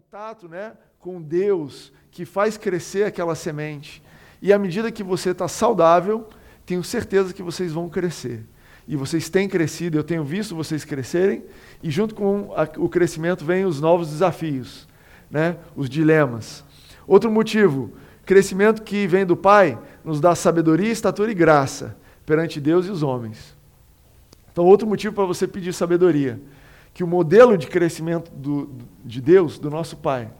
contato 0.00 0.48
né, 0.48 0.72
com 0.98 1.20
Deus 1.20 1.92
que 2.10 2.24
faz 2.24 2.56
crescer 2.56 3.04
aquela 3.04 3.34
semente. 3.34 4.02
E 4.40 4.50
à 4.50 4.58
medida 4.58 4.90
que 4.90 5.02
você 5.02 5.30
está 5.30 5.46
saudável, 5.46 6.26
tenho 6.64 6.82
certeza 6.82 7.34
que 7.34 7.42
vocês 7.42 7.70
vão 7.70 7.86
crescer. 7.86 8.42
E 8.88 8.96
vocês 8.96 9.28
têm 9.28 9.46
crescido, 9.46 9.98
eu 9.98 10.02
tenho 10.02 10.24
visto 10.24 10.56
vocês 10.56 10.86
crescerem, 10.86 11.44
e 11.82 11.90
junto 11.90 12.14
com 12.14 12.50
o 12.78 12.88
crescimento 12.88 13.44
vem 13.44 13.66
os 13.66 13.78
novos 13.78 14.08
desafios, 14.08 14.88
né, 15.30 15.58
os 15.76 15.88
dilemas. 15.88 16.64
Outro 17.06 17.30
motivo, 17.30 17.92
crescimento 18.24 18.82
que 18.82 19.06
vem 19.06 19.26
do 19.26 19.36
Pai 19.36 19.78
nos 20.02 20.18
dá 20.18 20.34
sabedoria, 20.34 20.90
estatura 20.90 21.30
e 21.30 21.34
graça 21.34 21.94
perante 22.24 22.58
Deus 22.58 22.86
e 22.86 22.90
os 22.90 23.02
homens. 23.02 23.54
Então, 24.50 24.64
outro 24.64 24.88
motivo 24.88 25.14
para 25.14 25.26
você 25.26 25.46
pedir 25.46 25.74
sabedoria, 25.74 26.40
que 26.92 27.04
o 27.04 27.06
modelo 27.06 27.56
de 27.56 27.66
crescimento 27.66 28.30
do, 28.30 28.70
de 29.04 29.20
Deus, 29.20 29.58
do 29.58 29.70
nosso 29.70 29.96
Pai, 29.96 30.30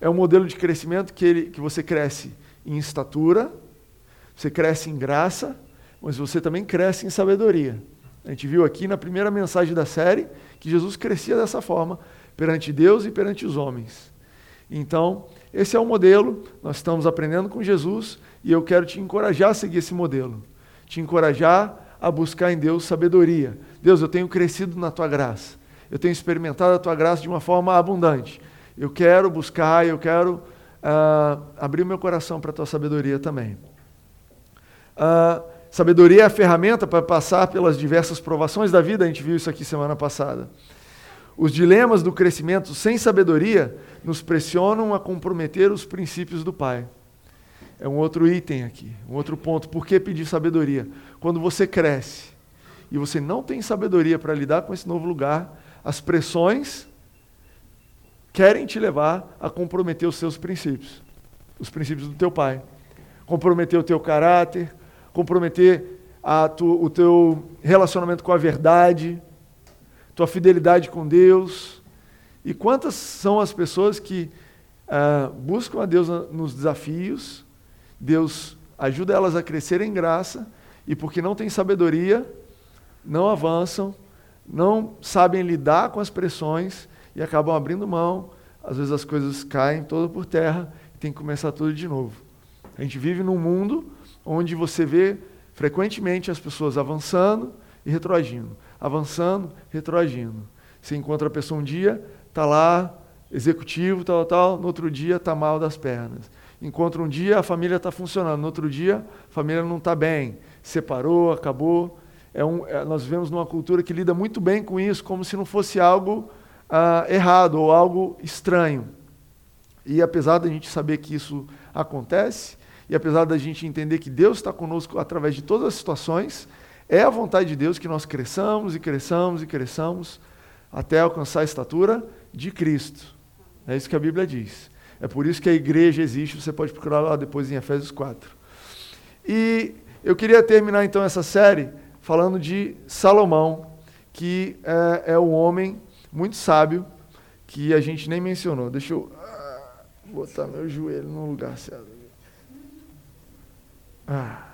é 0.00 0.08
um 0.08 0.14
modelo 0.14 0.46
de 0.46 0.56
crescimento 0.56 1.12
que, 1.14 1.24
ele, 1.24 1.42
que 1.50 1.60
você 1.60 1.82
cresce 1.82 2.32
em 2.64 2.76
estatura, 2.76 3.52
você 4.34 4.50
cresce 4.50 4.90
em 4.90 4.96
graça, 4.96 5.56
mas 6.00 6.16
você 6.16 6.40
também 6.40 6.64
cresce 6.64 7.06
em 7.06 7.10
sabedoria. 7.10 7.82
A 8.24 8.30
gente 8.30 8.46
viu 8.46 8.64
aqui 8.64 8.88
na 8.88 8.96
primeira 8.96 9.30
mensagem 9.30 9.74
da 9.74 9.86
série 9.86 10.26
que 10.58 10.70
Jesus 10.70 10.96
crescia 10.96 11.36
dessa 11.36 11.60
forma 11.60 11.98
perante 12.36 12.72
Deus 12.72 13.04
e 13.04 13.10
perante 13.10 13.46
os 13.46 13.56
homens. 13.56 14.12
Então, 14.70 15.26
esse 15.52 15.76
é 15.76 15.80
o 15.80 15.84
modelo, 15.84 16.42
nós 16.62 16.76
estamos 16.76 17.06
aprendendo 17.06 17.48
com 17.48 17.62
Jesus 17.62 18.18
e 18.42 18.50
eu 18.50 18.62
quero 18.62 18.86
te 18.86 18.98
encorajar 18.98 19.50
a 19.50 19.54
seguir 19.54 19.78
esse 19.78 19.94
modelo. 19.94 20.42
Te 20.86 21.00
encorajar 21.00 21.96
a 22.00 22.10
buscar 22.10 22.52
em 22.52 22.58
Deus 22.58 22.84
sabedoria. 22.84 23.58
Deus, 23.82 24.00
eu 24.00 24.08
tenho 24.08 24.28
crescido 24.28 24.78
na 24.78 24.90
tua 24.90 25.06
graça. 25.06 25.56
Eu 25.94 25.98
tenho 26.00 26.10
experimentado 26.10 26.74
a 26.74 26.78
tua 26.80 26.92
graça 26.96 27.22
de 27.22 27.28
uma 27.28 27.38
forma 27.38 27.72
abundante. 27.78 28.40
Eu 28.76 28.90
quero 28.90 29.30
buscar, 29.30 29.86
eu 29.86 29.96
quero 29.96 30.42
uh, 30.82 31.40
abrir 31.56 31.82
o 31.82 31.86
meu 31.86 32.00
coração 32.00 32.40
para 32.40 32.50
a 32.50 32.52
tua 32.52 32.66
sabedoria 32.66 33.16
também. 33.16 33.56
Uh, 34.96 35.40
sabedoria 35.70 36.22
é 36.22 36.24
a 36.24 36.28
ferramenta 36.28 36.84
para 36.84 37.00
passar 37.00 37.46
pelas 37.46 37.78
diversas 37.78 38.18
provações 38.18 38.72
da 38.72 38.80
vida, 38.80 39.04
a 39.04 39.06
gente 39.06 39.22
viu 39.22 39.36
isso 39.36 39.48
aqui 39.48 39.64
semana 39.64 39.94
passada. 39.94 40.50
Os 41.36 41.52
dilemas 41.52 42.02
do 42.02 42.10
crescimento 42.10 42.74
sem 42.74 42.98
sabedoria 42.98 43.78
nos 44.02 44.20
pressionam 44.20 44.94
a 44.94 44.98
comprometer 44.98 45.70
os 45.70 45.84
princípios 45.84 46.42
do 46.42 46.52
Pai. 46.52 46.88
É 47.78 47.88
um 47.88 47.98
outro 47.98 48.26
item 48.26 48.64
aqui, 48.64 48.90
um 49.08 49.14
outro 49.14 49.36
ponto. 49.36 49.68
Por 49.68 49.86
que 49.86 50.00
pedir 50.00 50.26
sabedoria? 50.26 50.88
Quando 51.20 51.38
você 51.38 51.68
cresce 51.68 52.30
e 52.90 52.98
você 52.98 53.20
não 53.20 53.44
tem 53.44 53.62
sabedoria 53.62 54.18
para 54.18 54.34
lidar 54.34 54.62
com 54.62 54.74
esse 54.74 54.88
novo 54.88 55.06
lugar, 55.06 55.60
as 55.84 56.00
pressões 56.00 56.88
querem 58.32 58.66
te 58.66 58.80
levar 58.80 59.36
a 59.38 59.50
comprometer 59.50 60.08
os 60.08 60.16
seus 60.16 60.36
princípios, 60.36 61.02
os 61.58 61.70
princípios 61.70 62.08
do 62.08 62.14
teu 62.14 62.30
pai. 62.30 62.62
Comprometer 63.26 63.78
o 63.78 63.82
teu 63.82 64.00
caráter, 64.00 64.74
comprometer 65.12 66.00
tu, 66.56 66.82
o 66.82 66.90
teu 66.90 67.44
relacionamento 67.62 68.24
com 68.24 68.32
a 68.32 68.36
verdade, 68.36 69.22
tua 70.14 70.26
fidelidade 70.26 70.90
com 70.90 71.06
Deus. 71.06 71.82
E 72.44 72.52
quantas 72.52 72.94
são 72.94 73.38
as 73.38 73.52
pessoas 73.52 74.00
que 74.00 74.30
uh, 74.88 75.32
buscam 75.32 75.82
a 75.82 75.86
Deus 75.86 76.08
nos 76.08 76.54
desafios, 76.54 77.44
Deus 78.00 78.56
ajuda 78.78 79.14
elas 79.14 79.36
a 79.36 79.42
crescer 79.42 79.80
em 79.80 79.92
graça, 79.92 80.46
e 80.86 80.94
porque 80.96 81.22
não 81.22 81.34
têm 81.34 81.48
sabedoria, 81.48 82.26
não 83.04 83.28
avançam, 83.28 83.94
não 84.46 84.94
sabem 85.00 85.42
lidar 85.42 85.90
com 85.90 86.00
as 86.00 86.10
pressões 86.10 86.88
e 87.14 87.22
acabam 87.22 87.54
abrindo 87.54 87.86
mão. 87.86 88.30
Às 88.62 88.76
vezes 88.76 88.92
as 88.92 89.04
coisas 89.04 89.44
caem 89.44 89.84
todas 89.84 90.10
por 90.10 90.24
terra 90.24 90.72
e 90.94 90.98
tem 90.98 91.12
que 91.12 91.18
começar 91.18 91.52
tudo 91.52 91.72
de 91.72 91.88
novo. 91.88 92.22
A 92.76 92.82
gente 92.82 92.98
vive 92.98 93.22
num 93.22 93.38
mundo 93.38 93.92
onde 94.24 94.54
você 94.54 94.84
vê 94.84 95.16
frequentemente 95.52 96.30
as 96.30 96.40
pessoas 96.40 96.76
avançando 96.76 97.52
e 97.86 97.90
retroagindo 97.90 98.56
avançando, 98.84 99.50
retroagindo. 99.70 100.46
Você 100.82 100.94
encontra 100.94 101.28
a 101.28 101.30
pessoa 101.30 101.58
um 101.58 101.64
dia, 101.64 102.04
está 102.28 102.44
lá, 102.44 102.94
executivo, 103.32 104.04
tal, 104.04 104.22
tal, 104.26 104.58
no 104.58 104.66
outro 104.66 104.90
dia 104.90 105.16
está 105.16 105.34
mal 105.34 105.58
das 105.58 105.78
pernas. 105.78 106.30
Encontra 106.60 107.02
um 107.02 107.08
dia, 107.08 107.38
a 107.38 107.42
família 107.42 107.76
está 107.76 107.90
funcionando, 107.90 108.40
no 108.40 108.46
outro 108.46 108.68
dia, 108.68 108.96
a 108.98 109.32
família 109.32 109.62
não 109.62 109.78
está 109.78 109.94
bem, 109.94 110.36
separou, 110.62 111.32
acabou. 111.32 111.98
É 112.34 112.44
um, 112.44 112.66
é, 112.66 112.84
nós 112.84 113.04
vivemos 113.04 113.30
numa 113.30 113.46
cultura 113.46 113.80
que 113.80 113.92
lida 113.92 114.12
muito 114.12 114.40
bem 114.40 114.62
com 114.62 114.80
isso, 114.80 115.04
como 115.04 115.24
se 115.24 115.36
não 115.36 115.44
fosse 115.44 115.78
algo 115.78 116.28
ah, 116.68 117.06
errado 117.08 117.54
ou 117.54 117.70
algo 117.70 118.18
estranho. 118.20 118.88
E 119.86 120.02
apesar 120.02 120.38
da 120.38 120.48
gente 120.48 120.68
saber 120.68 120.98
que 120.98 121.14
isso 121.14 121.46
acontece, 121.72 122.56
e 122.88 122.94
apesar 122.94 123.24
da 123.24 123.38
gente 123.38 123.66
entender 123.66 123.98
que 123.98 124.10
Deus 124.10 124.38
está 124.38 124.52
conosco 124.52 124.98
através 124.98 125.36
de 125.36 125.42
todas 125.42 125.68
as 125.68 125.74
situações, 125.74 126.48
é 126.88 127.02
a 127.02 127.10
vontade 127.10 127.50
de 127.50 127.56
Deus 127.56 127.78
que 127.78 127.86
nós 127.86 128.04
cresçamos 128.04 128.74
e 128.74 128.80
cresçamos 128.80 129.42
e 129.42 129.46
cresçamos 129.46 130.20
até 130.72 131.00
alcançar 131.00 131.40
a 131.40 131.44
estatura 131.44 132.04
de 132.32 132.50
Cristo. 132.50 133.14
É 133.66 133.76
isso 133.76 133.88
que 133.88 133.96
a 133.96 134.00
Bíblia 134.00 134.26
diz. 134.26 134.70
É 135.00 135.06
por 135.06 135.24
isso 135.26 135.40
que 135.40 135.48
a 135.48 135.52
igreja 135.52 136.02
existe, 136.02 136.40
você 136.40 136.52
pode 136.52 136.72
procurar 136.72 137.00
lá 137.00 137.14
depois 137.14 137.50
em 137.50 137.54
Efésios 137.54 137.90
4. 137.90 138.30
E 139.26 139.74
eu 140.02 140.16
queria 140.16 140.42
terminar 140.42 140.84
então 140.84 141.02
essa 141.02 141.22
série 141.22 141.70
falando 142.04 142.38
de 142.38 142.76
Salomão, 142.86 143.72
que 144.12 144.60
é, 144.62 145.14
é 145.14 145.18
um 145.18 145.32
homem 145.32 145.80
muito 146.12 146.36
sábio, 146.36 146.84
que 147.46 147.72
a 147.72 147.80
gente 147.80 148.10
nem 148.10 148.20
mencionou. 148.20 148.68
Deixa 148.68 148.92
eu 148.92 149.10
ah, 149.18 149.84
botar 150.04 150.46
meu 150.46 150.68
joelho 150.68 151.08
no 151.08 151.30
lugar 151.30 151.56
certo. 151.56 151.86
Ah. 154.06 154.50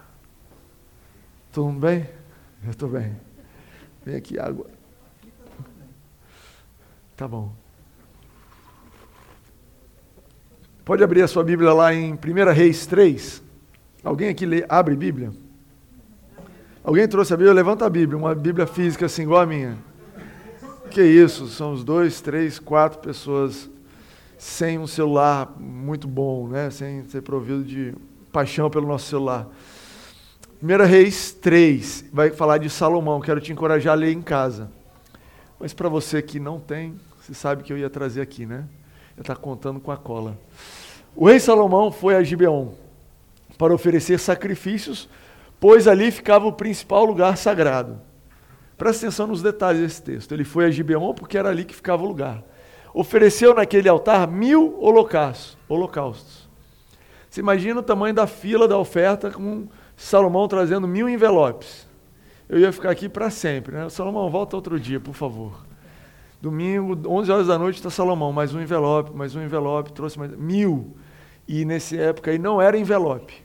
Tudo 1.50 1.72
bem? 1.72 2.08
Eu 2.62 2.70
estou 2.70 2.88
bem. 2.88 3.16
Vem 4.04 4.14
aqui, 4.14 4.38
água. 4.38 4.68
Tá 7.16 7.26
bom. 7.26 7.52
Pode 10.84 11.02
abrir 11.02 11.22
a 11.22 11.28
sua 11.28 11.42
Bíblia 11.42 11.72
lá 11.72 11.92
em 11.92 12.12
1 12.12 12.16
Reis 12.54 12.86
3. 12.86 13.42
Alguém 14.04 14.28
aqui 14.28 14.46
lê, 14.46 14.64
abre 14.68 14.94
Bíblia? 14.94 15.32
Alguém 16.82 17.06
trouxe 17.06 17.34
a 17.34 17.36
Bíblia? 17.36 17.52
Levanta 17.52 17.84
a 17.84 17.91
Bíblia, 17.91 18.16
uma 18.16 18.34
Bíblia 18.34 18.66
física 18.66 19.04
assim, 19.04 19.22
igual 19.22 19.42
a 19.42 19.46
minha. 19.46 19.76
Que 20.91 21.02
isso? 21.02 21.46
São 21.46 21.72
os 21.72 21.84
dois, 21.84 22.22
três, 22.22 22.58
quatro 22.58 23.00
pessoas 23.00 23.68
sem 24.38 24.78
um 24.78 24.86
celular 24.86 25.54
muito 25.58 26.08
bom, 26.08 26.48
né? 26.48 26.70
sem 26.70 27.04
ser 27.04 27.20
provido 27.20 27.62
de 27.62 27.94
paixão 28.32 28.70
pelo 28.70 28.86
nosso 28.86 29.06
celular. 29.06 29.46
1 30.62 30.86
Reis 30.86 31.32
3 31.32 32.06
vai 32.10 32.30
falar 32.30 32.56
de 32.56 32.70
Salomão. 32.70 33.20
Quero 33.20 33.42
te 33.42 33.52
encorajar 33.52 33.92
a 33.92 33.97
ler 33.97 34.12
em 34.12 34.22
casa. 34.22 34.70
Mas 35.58 35.74
para 35.74 35.88
você 35.91 36.22
que 36.22 36.41
não 36.41 36.58
tem, 36.58 36.98
você 37.20 37.34
sabe 37.34 37.62
que 37.62 37.70
eu 37.70 37.76
ia 37.76 37.91
trazer 37.91 38.22
aqui, 38.22 38.47
né? 38.47 38.64
Eu 39.18 39.20
estar 39.20 39.36
contando 39.36 39.80
com 39.80 39.92
a 39.92 39.98
cola. 39.98 40.38
O 41.14 41.26
rei 41.26 41.38
Salomão 41.38 41.92
foi 41.92 42.16
a 42.16 42.22
Gibeon 42.22 42.70
para 43.58 43.74
oferecer 43.74 44.18
sacrifícios, 44.18 45.06
pois 45.60 45.87
ali 45.87 46.10
ficava 46.10 46.47
o 46.47 46.53
principal 46.53 47.04
lugar 47.04 47.37
sagrado. 47.37 48.00
Presta 48.76 49.06
atenção 49.06 49.26
nos 49.26 49.43
detalhes 49.43 49.82
desse 49.82 50.03
texto. 50.03 50.32
Ele 50.32 50.43
foi 50.43 50.65
a 50.65 50.71
Gibeon 50.71 51.12
porque 51.12 51.37
era 51.37 51.50
ali 51.50 51.65
que 51.66 51.75
ficava 51.75 52.03
o 52.03 52.06
lugar. 52.06 52.43
Ofereceu 52.94 53.54
naquele 53.54 53.88
altar 53.88 54.26
mil 54.26 54.76
holocaustos. 54.81 56.48
Você 57.28 57.41
imagina 57.41 57.78
o 57.78 57.82
tamanho 57.82 58.15
da 58.15 58.26
fila 58.26 58.66
da 58.66 58.76
oferta 58.76 59.31
com 59.31 59.69
Salomão 59.97 60.48
trazendo 60.48 60.88
mil 60.88 61.09
envelopes. 61.09 61.87
Eu 62.48 62.59
ia 62.59 62.72
ficar 62.72 62.91
aqui 62.91 63.09
para 63.09 63.31
sempre. 63.31 63.77
Né? 63.77 63.88
Salomão, 63.91 64.28
volta 64.31 64.56
outro 64.56 64.81
dia, 64.81 64.98
por 64.98 65.15
favor. 65.15 65.65
Domingo, 66.41 66.98
11 67.06 67.31
horas 67.31 67.47
da 67.47 67.59
noite, 67.59 67.77
está 67.77 67.91
Salomão, 67.91 68.32
mais 68.32 68.54
um 68.54 68.62
envelope, 68.62 69.15
mais 69.15 69.37
um 69.37 69.42
envelope, 69.42 69.92
trouxe 69.92 70.19
mais 70.19 70.34
mil. 70.34 70.97
E 71.47 71.66
nessa 71.66 71.97
época 71.97 72.30
aí 72.30 72.39
não 72.39 72.63
era 72.63 72.78
envelope, 72.78 73.45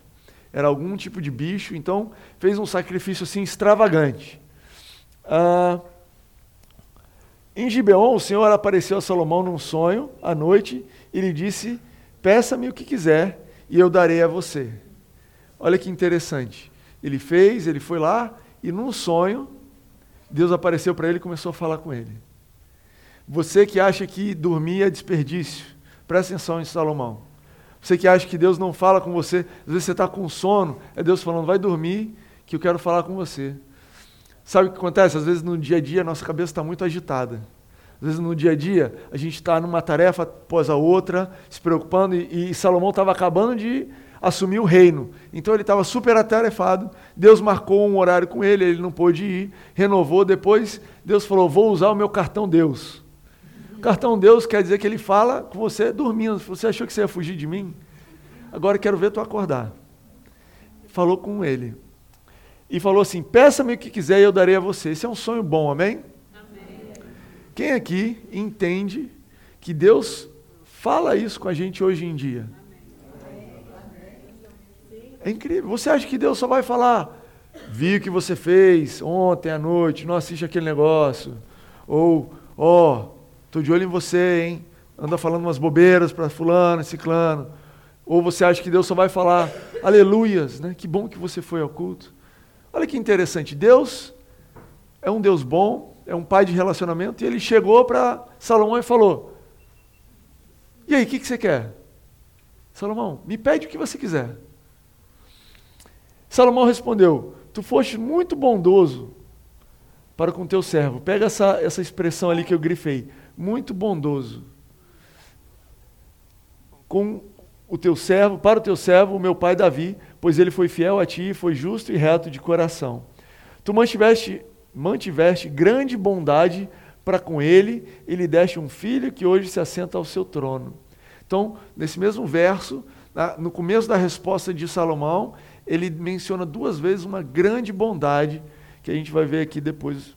era 0.56 0.69
algum 0.69 0.96
tipo 0.96 1.22
de 1.22 1.30
bicho, 1.30 1.75
então 1.75 2.13
fez 2.40 2.57
um 2.57 2.66
sacrifício 2.66 3.25
assim 3.25 3.44
extravagante. 3.44 4.42
Ah, 5.25 5.81
em 7.54 7.69
Gibeon, 7.69 8.16
o 8.16 8.19
Senhor 8.22 8.50
apareceu 8.50 8.98
a 8.98 9.02
Salomão 9.02 9.44
num 9.44 9.57
sonho 9.57 10.10
à 10.24 10.34
noite 10.34 10.86
e 11.13 11.19
lhe 11.19 11.34
disse: 11.34 11.78
Peça-me 12.22 12.69
o 12.69 12.74
que 12.74 12.86
quiser 12.86 13.46
e 13.69 13.78
eu 13.78 13.90
darei 13.90 14.24
a 14.24 14.28
você. 14.28 14.72
Olha 15.60 15.78
que 15.78 15.90
interessante. 15.90 16.72
Ele 17.04 17.19
fez, 17.19 17.68
ele 17.68 17.81
foi 17.81 18.00
lá 18.00 18.34
e 18.63 18.72
num 18.72 18.94
sonho, 18.94 19.50
Deus 20.31 20.54
apareceu 20.54 20.96
para 20.96 21.10
ele 21.10 21.18
e 21.18 21.22
começou 21.22 21.50
a 21.50 21.54
falar 21.54 21.80
com 21.80 21.94
ele. 21.94 22.18
Você 23.28 23.66
que 23.66 23.78
acha 23.78 24.08
que 24.08 24.34
dormir 24.34 24.84
é 24.84 24.90
desperdício, 24.90 25.66
presta 26.08 26.34
atenção 26.34 26.62
em 26.62 26.66
Salomão. 26.66 27.35
Você 27.86 28.00
que 28.00 28.08
acha 28.08 28.26
que 28.26 28.36
Deus 28.36 28.58
não 28.58 28.74
fala 28.74 29.00
com 29.00 29.14
você, 29.14 29.46
às 29.60 29.72
vezes 29.72 29.84
você 29.84 29.92
está 29.92 30.08
com 30.08 30.28
sono, 30.28 30.80
é 30.96 31.04
Deus 31.04 31.22
falando, 31.22 31.46
vai 31.46 31.60
dormir, 31.60 32.16
que 32.44 32.56
eu 32.56 32.60
quero 32.60 32.80
falar 32.80 33.04
com 33.04 33.14
você. 33.14 33.54
Sabe 34.44 34.70
o 34.70 34.72
que 34.72 34.78
acontece? 34.80 35.18
Às 35.18 35.26
vezes 35.26 35.44
no 35.44 35.56
dia 35.56 35.78
a 35.78 35.80
dia 35.80 36.02
a 36.02 36.04
nossa 36.04 36.26
cabeça 36.26 36.50
está 36.50 36.64
muito 36.64 36.84
agitada. 36.84 37.42
Às 38.02 38.08
vezes 38.08 38.20
no 38.20 38.36
dia 38.36 38.54
a 38.54 38.56
dia, 38.56 38.96
a 39.12 39.18
gente 39.18 39.36
está 39.36 39.62
numa 39.62 39.84
tarefa 39.84 40.24
após 40.24 40.68
a 40.68 40.76
outra, 40.76 41.32
se 41.48 41.62
preocupando, 41.62 42.16
e, 42.16 42.50
e 42.50 42.54
Salomão 42.56 42.90
estava 42.90 43.12
acabando 43.12 43.56
de 43.56 43.88
assumir 44.20 44.58
o 44.58 44.66
reino. 44.66 45.12
Então 45.32 45.54
ele 45.54 45.62
estava 45.62 45.84
super 45.84 46.18
atarefado. 46.18 46.90
Deus 47.16 47.40
marcou 47.40 47.88
um 47.88 48.00
horário 48.00 48.28
com 48.28 48.44
ele, 48.44 48.66
ele 48.66 48.82
não 48.82 48.92
pôde 48.92 49.24
ir, 49.24 49.54
renovou. 49.76 50.26
Depois 50.26 50.82
Deus 51.06 51.24
falou: 51.24 51.48
Vou 51.48 51.72
usar 51.72 51.90
o 51.90 51.96
meu 51.96 52.10
cartão 52.10 52.50
Deus. 52.50 53.05
Cartão 53.86 54.18
Deus 54.18 54.48
quer 54.48 54.64
dizer 54.64 54.80
que 54.80 54.88
ele 54.88 54.98
fala 54.98 55.44
com 55.44 55.60
você 55.60 55.94
dormindo. 55.94 56.40
Você 56.40 56.66
achou 56.66 56.88
que 56.88 56.92
você 56.92 57.02
ia 57.02 57.08
fugir 57.08 57.36
de 57.36 57.46
mim? 57.46 57.72
Agora 58.52 58.80
quero 58.80 58.98
ver 58.98 59.12
tu 59.12 59.22
acordar. 59.22 59.72
Falou 60.88 61.20
com 61.20 61.46
ele. 61.46 61.76
E 62.68 62.80
falou 62.80 63.04
assim: 63.04 63.22
Peça-me 63.22 63.76
o 63.76 63.78
que 63.78 63.92
quiser 63.92 64.20
e 64.20 64.24
eu 64.24 64.32
darei 64.32 64.56
a 64.56 64.60
você. 64.60 64.90
Esse 64.90 65.06
é 65.06 65.10
um 65.10 65.14
sonho 65.14 65.44
bom, 65.44 65.70
amém? 65.70 66.02
amém? 66.34 66.94
Quem 67.54 67.74
aqui 67.74 68.28
entende 68.32 69.12
que 69.62 69.72
Deus 69.72 70.28
fala 70.64 71.16
isso 71.16 71.40
com 71.40 71.48
a 71.48 71.54
gente 71.54 71.84
hoje 71.84 72.08
em 72.08 72.16
dia? 72.16 72.50
É 75.24 75.30
incrível. 75.30 75.70
Você 75.70 75.92
acha 75.92 76.08
que 76.08 76.18
Deus 76.18 76.40
só 76.40 76.48
vai 76.48 76.64
falar, 76.64 77.24
vi 77.70 77.98
o 77.98 78.02
que 78.02 78.10
você 78.10 78.36
fez 78.36 79.00
ontem 79.00 79.52
à 79.52 79.60
noite, 79.60 80.08
não 80.08 80.16
assiste 80.16 80.44
aquele 80.44 80.66
negócio. 80.66 81.38
Ou, 81.88 82.34
ó, 82.58 82.96
oh, 82.96 83.15
tô 83.56 83.62
de 83.62 83.72
olho 83.72 83.84
em 83.84 83.88
você, 83.88 84.42
hein? 84.42 84.66
Anda 84.98 85.18
falando 85.18 85.44
umas 85.44 85.57
bobeiras 85.57 86.12
para 86.12 86.28
fulano, 86.28 86.84
ciclano. 86.84 87.54
Ou 88.06 88.22
você 88.22 88.44
acha 88.44 88.62
que 88.62 88.69
Deus 88.69 88.86
só 88.86 88.94
vai 88.94 89.07
falar, 89.07 89.50
aleluias, 89.81 90.60
né? 90.60 90.75
Que 90.78 90.86
bom 90.86 91.07
que 91.07 91.18
você 91.18 91.42
foi 91.42 91.62
ao 91.62 91.69
culto. 91.69 92.13
Olha 92.74 92.86
que 92.86 92.98
interessante. 92.98 93.56
Deus 93.56 94.13
é 95.02 95.10
um 95.10 95.22
Deus 95.22 95.42
bom, 95.42 95.96
é 96.06 96.13
um 96.13 96.22
pai 96.22 96.44
de 96.44 96.52
relacionamento, 96.52 97.24
e 97.24 97.28
ele 97.28 97.40
chegou 97.40 97.86
para 97.86 98.25
Salomão 98.38 98.78
e 98.78 98.84
falou: 98.84 99.38
E 100.86 100.94
aí, 100.94 101.06
o 101.06 101.08
que, 101.08 101.18
que 101.18 101.25
você 101.25 101.38
quer? 101.38 101.78
Salomão, 102.74 103.22
me 103.25 103.38
pede 103.38 103.68
o 103.68 103.69
que 103.69 103.78
você 103.78 103.98
quiser. 103.98 104.36
Salomão 106.28 106.66
respondeu: 106.66 107.36
Tu 107.54 107.63
foste 107.63 107.98
muito 107.98 108.36
bondoso 108.36 109.13
para 110.18 110.34
com 110.34 110.46
teu 110.46 110.62
servo. 110.62 111.00
Pega 111.00 111.28
essa, 111.28 111.62
essa 111.62 111.81
expressão 111.81 112.30
ali 112.30 112.44
que 112.44 112.54
eu 112.54 112.60
grifei. 112.60 113.10
Muito 113.38 113.74
bondoso. 113.74 114.44
Com 116.88 117.22
o 117.68 117.78
teu 117.78 117.96
servo, 117.96 118.38
para 118.38 118.60
o 118.60 118.62
teu 118.62 118.76
servo, 118.76 119.16
o 119.16 119.20
meu 119.20 119.36
pai 119.36 119.56
Davi, 119.56 119.98
pois 120.22 120.40
ele 120.40 120.52
foi 120.52 120.68
fiel 120.68 121.00
a 121.00 121.06
ti 121.06 121.34
foi 121.34 121.56
justo 121.56 121.92
e 121.92 121.98
reto 121.98 122.30
de 122.30 122.40
coração. 122.40 123.04
Tu 123.64 123.74
mantiveste, 123.74 124.42
mantiveste 124.74 125.50
grande 125.50 125.98
bondade 125.98 126.70
para 127.04 127.20
com 127.20 127.42
ele 127.42 127.88
e 128.08 128.16
lhe 128.16 128.28
deste 128.28 128.60
um 128.60 128.70
filho 128.70 129.12
que 129.12 129.26
hoje 129.26 129.50
se 129.50 129.60
assenta 129.60 129.98
ao 129.98 130.06
seu 130.06 130.24
trono. 130.24 130.74
Então, 131.26 131.58
nesse 131.76 132.00
mesmo 132.00 132.26
verso, 132.26 132.84
no 133.38 133.50
começo 133.50 133.88
da 133.88 133.96
resposta 133.96 134.54
de 134.54 134.68
Salomão, 134.68 135.34
ele 135.66 135.90
menciona 135.90 136.46
duas 136.46 136.80
vezes 136.80 137.06
uma 137.06 137.22
grande 137.22 137.74
bondade, 137.74 138.42
que 138.84 138.92
a 138.92 138.94
gente 138.94 139.12
vai 139.12 139.26
ver 139.26 139.42
aqui 139.42 139.60
depois 139.60 140.10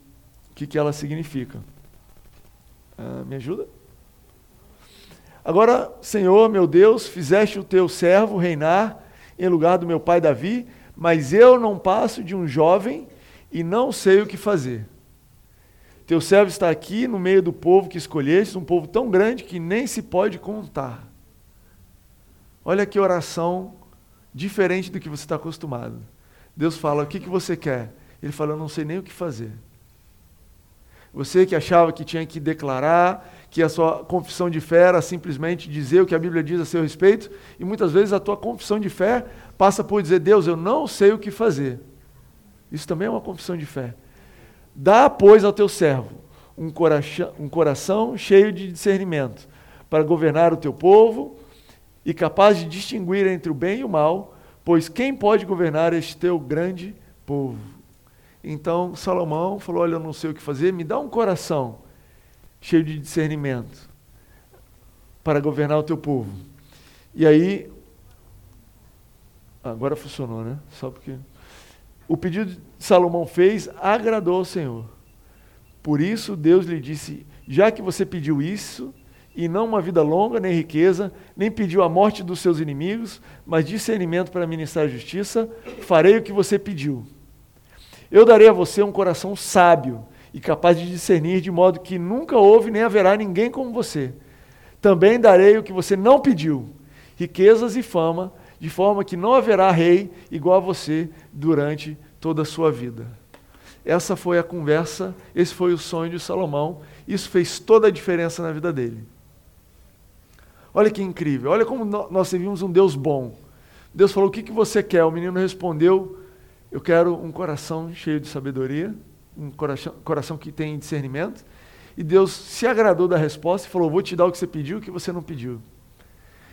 o 0.51 0.55
que, 0.55 0.67
que 0.67 0.77
ela 0.77 0.93
significa. 0.93 1.59
Ah, 2.99 3.23
me 3.25 3.37
ajuda? 3.37 3.65
Agora, 5.43 5.89
Senhor, 6.01 6.49
meu 6.49 6.67
Deus, 6.67 7.07
fizeste 7.07 7.57
o 7.57 7.63
teu 7.63 7.87
servo 7.87 8.37
reinar 8.37 9.01
em 9.37 9.47
lugar 9.47 9.77
do 9.77 9.87
meu 9.87 10.01
pai 10.01 10.19
Davi, 10.19 10.67
mas 10.93 11.31
eu 11.31 11.57
não 11.57 11.79
passo 11.79 12.21
de 12.21 12.35
um 12.35 12.45
jovem 12.45 13.07
e 13.49 13.63
não 13.63 13.89
sei 13.89 14.19
o 14.21 14.27
que 14.27 14.35
fazer. 14.35 14.85
Teu 16.05 16.19
servo 16.19 16.49
está 16.49 16.69
aqui 16.69 17.07
no 17.07 17.17
meio 17.17 17.41
do 17.41 17.53
povo 17.53 17.87
que 17.87 17.97
escolheste, 17.97 18.57
um 18.57 18.65
povo 18.65 18.85
tão 18.85 19.09
grande 19.09 19.45
que 19.45 19.59
nem 19.59 19.87
se 19.87 20.01
pode 20.01 20.37
contar. 20.37 21.07
Olha 22.65 22.85
que 22.85 22.99
oração 22.99 23.75
diferente 24.33 24.91
do 24.91 24.99
que 24.99 25.07
você 25.07 25.23
está 25.23 25.35
acostumado. 25.35 26.01
Deus 26.53 26.75
fala: 26.75 27.03
O 27.03 27.07
que, 27.07 27.19
que 27.19 27.29
você 27.29 27.55
quer? 27.55 27.93
Ele 28.21 28.33
fala: 28.33 28.51
Eu 28.53 28.57
não 28.57 28.67
sei 28.67 28.83
nem 28.83 28.97
o 28.97 29.03
que 29.03 29.11
fazer. 29.11 29.53
Você 31.13 31.45
que 31.45 31.55
achava 31.55 31.91
que 31.91 32.05
tinha 32.05 32.25
que 32.25 32.39
declarar, 32.39 33.27
que 33.49 33.63
a 33.63 33.69
sua 33.69 34.03
confissão 34.03 34.49
de 34.49 34.61
fé 34.61 34.83
era 34.83 35.01
simplesmente 35.01 35.69
dizer 35.69 36.01
o 36.01 36.05
que 36.05 36.13
a 36.13 36.19
Bíblia 36.19 36.43
diz 36.43 36.61
a 36.61 36.65
seu 36.65 36.81
respeito, 36.81 37.31
e 37.59 37.65
muitas 37.65 37.91
vezes 37.91 38.13
a 38.13 38.19
tua 38.19 38.37
confissão 38.37 38.79
de 38.79 38.89
fé 38.89 39.25
passa 39.57 39.83
por 39.83 40.01
dizer: 40.01 40.19
Deus, 40.19 40.45
eu 40.45 40.55
não 40.55 40.85
sei 40.85 41.11
o 41.11 41.17
que 41.17 41.31
fazer. 41.31 41.79
Isso 42.71 42.87
também 42.87 43.07
é 43.07 43.11
uma 43.11 43.21
confissão 43.21 43.57
de 43.57 43.65
fé. 43.65 43.95
Dá, 44.75 45.09
pois, 45.09 45.43
ao 45.43 45.51
teu 45.51 45.67
servo 45.67 46.29
um 46.59 46.69
coração, 46.69 47.33
um 47.39 47.47
coração 47.47 48.17
cheio 48.17 48.51
de 48.51 48.71
discernimento, 48.71 49.47
para 49.89 50.03
governar 50.03 50.51
o 50.53 50.57
teu 50.57 50.73
povo 50.73 51.37
e 52.05 52.13
capaz 52.13 52.57
de 52.57 52.65
distinguir 52.65 53.25
entre 53.27 53.49
o 53.49 53.55
bem 53.55 53.79
e 53.79 53.83
o 53.83 53.89
mal, 53.89 54.35
pois 54.63 54.89
quem 54.89 55.15
pode 55.15 55.45
governar 55.45 55.93
este 55.93 56.17
teu 56.17 56.37
grande 56.37 56.93
povo? 57.25 57.78
Então 58.43 58.95
Salomão 58.95 59.59
falou: 59.59 59.83
Olha, 59.83 59.93
eu 59.93 59.99
não 59.99 60.13
sei 60.13 60.31
o 60.31 60.33
que 60.33 60.41
fazer, 60.41 60.71
me 60.71 60.83
dá 60.83 60.99
um 60.99 61.09
coração 61.09 61.79
cheio 62.61 62.83
de 62.83 62.97
discernimento 62.97 63.89
para 65.23 65.39
governar 65.39 65.77
o 65.77 65.83
teu 65.83 65.97
povo. 65.97 66.31
E 67.13 67.25
aí, 67.25 67.71
agora 69.63 69.95
funcionou, 69.95 70.43
né? 70.43 70.57
Só 70.71 70.89
porque. 70.89 71.15
O 72.07 72.17
pedido 72.17 72.55
que 72.55 72.61
Salomão 72.79 73.27
fez 73.27 73.69
agradou 73.79 74.37
ao 74.37 74.45
Senhor. 74.45 74.85
Por 75.83 76.01
isso 76.01 76.35
Deus 76.35 76.65
lhe 76.65 76.79
disse: 76.79 77.25
Já 77.47 77.71
que 77.71 77.81
você 77.81 78.05
pediu 78.05 78.41
isso, 78.41 78.93
e 79.35 79.47
não 79.47 79.65
uma 79.65 79.81
vida 79.81 80.01
longa, 80.01 80.39
nem 80.39 80.53
riqueza, 80.53 81.13
nem 81.35 81.51
pediu 81.51 81.83
a 81.83 81.89
morte 81.89 82.23
dos 82.23 82.39
seus 82.39 82.59
inimigos, 82.59 83.21
mas 83.45 83.65
discernimento 83.65 84.31
para 84.31 84.47
ministrar 84.47 84.85
a 84.85 84.89
justiça, 84.89 85.49
farei 85.81 86.17
o 86.17 86.23
que 86.23 86.33
você 86.33 86.57
pediu. 86.57 87.05
Eu 88.11 88.25
darei 88.25 88.47
a 88.47 88.53
você 88.53 88.81
um 88.81 88.91
coração 88.91 89.35
sábio 89.35 90.05
e 90.33 90.39
capaz 90.39 90.77
de 90.77 90.89
discernir, 90.89 91.41
de 91.41 91.51
modo 91.51 91.79
que 91.79 91.99
nunca 91.99 92.37
houve 92.37 92.71
nem 92.71 92.81
haverá 92.81 93.15
ninguém 93.15 93.49
como 93.51 93.71
você. 93.71 94.13
Também 94.81 95.19
darei 95.19 95.57
o 95.57 95.63
que 95.63 95.73
você 95.73 95.95
não 95.95 96.19
pediu, 96.19 96.69
riquezas 97.15 97.75
e 97.75 97.83
fama, 97.83 98.33
de 98.59 98.69
forma 98.69 99.03
que 99.03 99.17
não 99.17 99.33
haverá 99.33 99.71
rei 99.71 100.11
igual 100.31 100.57
a 100.57 100.59
você 100.59 101.09
durante 101.31 101.97
toda 102.19 102.41
a 102.41 102.45
sua 102.45 102.71
vida. 102.71 103.07
Essa 103.85 104.15
foi 104.15 104.37
a 104.37 104.43
conversa, 104.43 105.15
esse 105.33 105.53
foi 105.53 105.73
o 105.73 105.77
sonho 105.77 106.11
de 106.11 106.19
Salomão, 106.19 106.81
isso 107.07 107.29
fez 107.29 107.59
toda 107.59 107.87
a 107.87 107.91
diferença 107.91 108.43
na 108.43 108.51
vida 108.51 108.71
dele. 108.71 109.03
Olha 110.73 110.91
que 110.91 111.01
incrível, 111.01 111.51
olha 111.51 111.65
como 111.65 111.85
nós 111.85 112.27
servimos 112.27 112.61
um 112.61 112.71
Deus 112.71 112.95
bom. 112.95 113.35
Deus 113.93 114.11
falou: 114.11 114.29
O 114.29 114.31
que, 114.31 114.43
que 114.43 114.51
você 114.51 114.83
quer? 114.83 115.03
O 115.03 115.11
menino 115.11 115.39
respondeu: 115.39 116.18
Eu 116.71 116.79
quero 116.79 117.13
um 117.13 117.31
coração 117.31 117.93
cheio 117.93 118.19
de 118.19 118.27
sabedoria, 118.27 118.93
um 119.37 119.49
coração, 119.51 119.93
coração 120.03 120.37
que 120.37 120.51
tem 120.51 120.77
discernimento. 120.77 121.43
E 121.97 122.03
Deus 122.03 122.31
se 122.31 122.67
agradou 122.67 123.07
da 123.07 123.17
resposta 123.17 123.67
e 123.67 123.71
falou: 123.71 123.89
Vou 123.89 124.01
te 124.01 124.15
dar 124.15 124.25
o 124.25 124.31
que 124.31 124.37
você 124.37 124.47
pediu 124.47 124.77
o 124.77 124.81
que 124.81 124.91
você 124.91 125.11
não 125.11 125.21
pediu. 125.21 125.61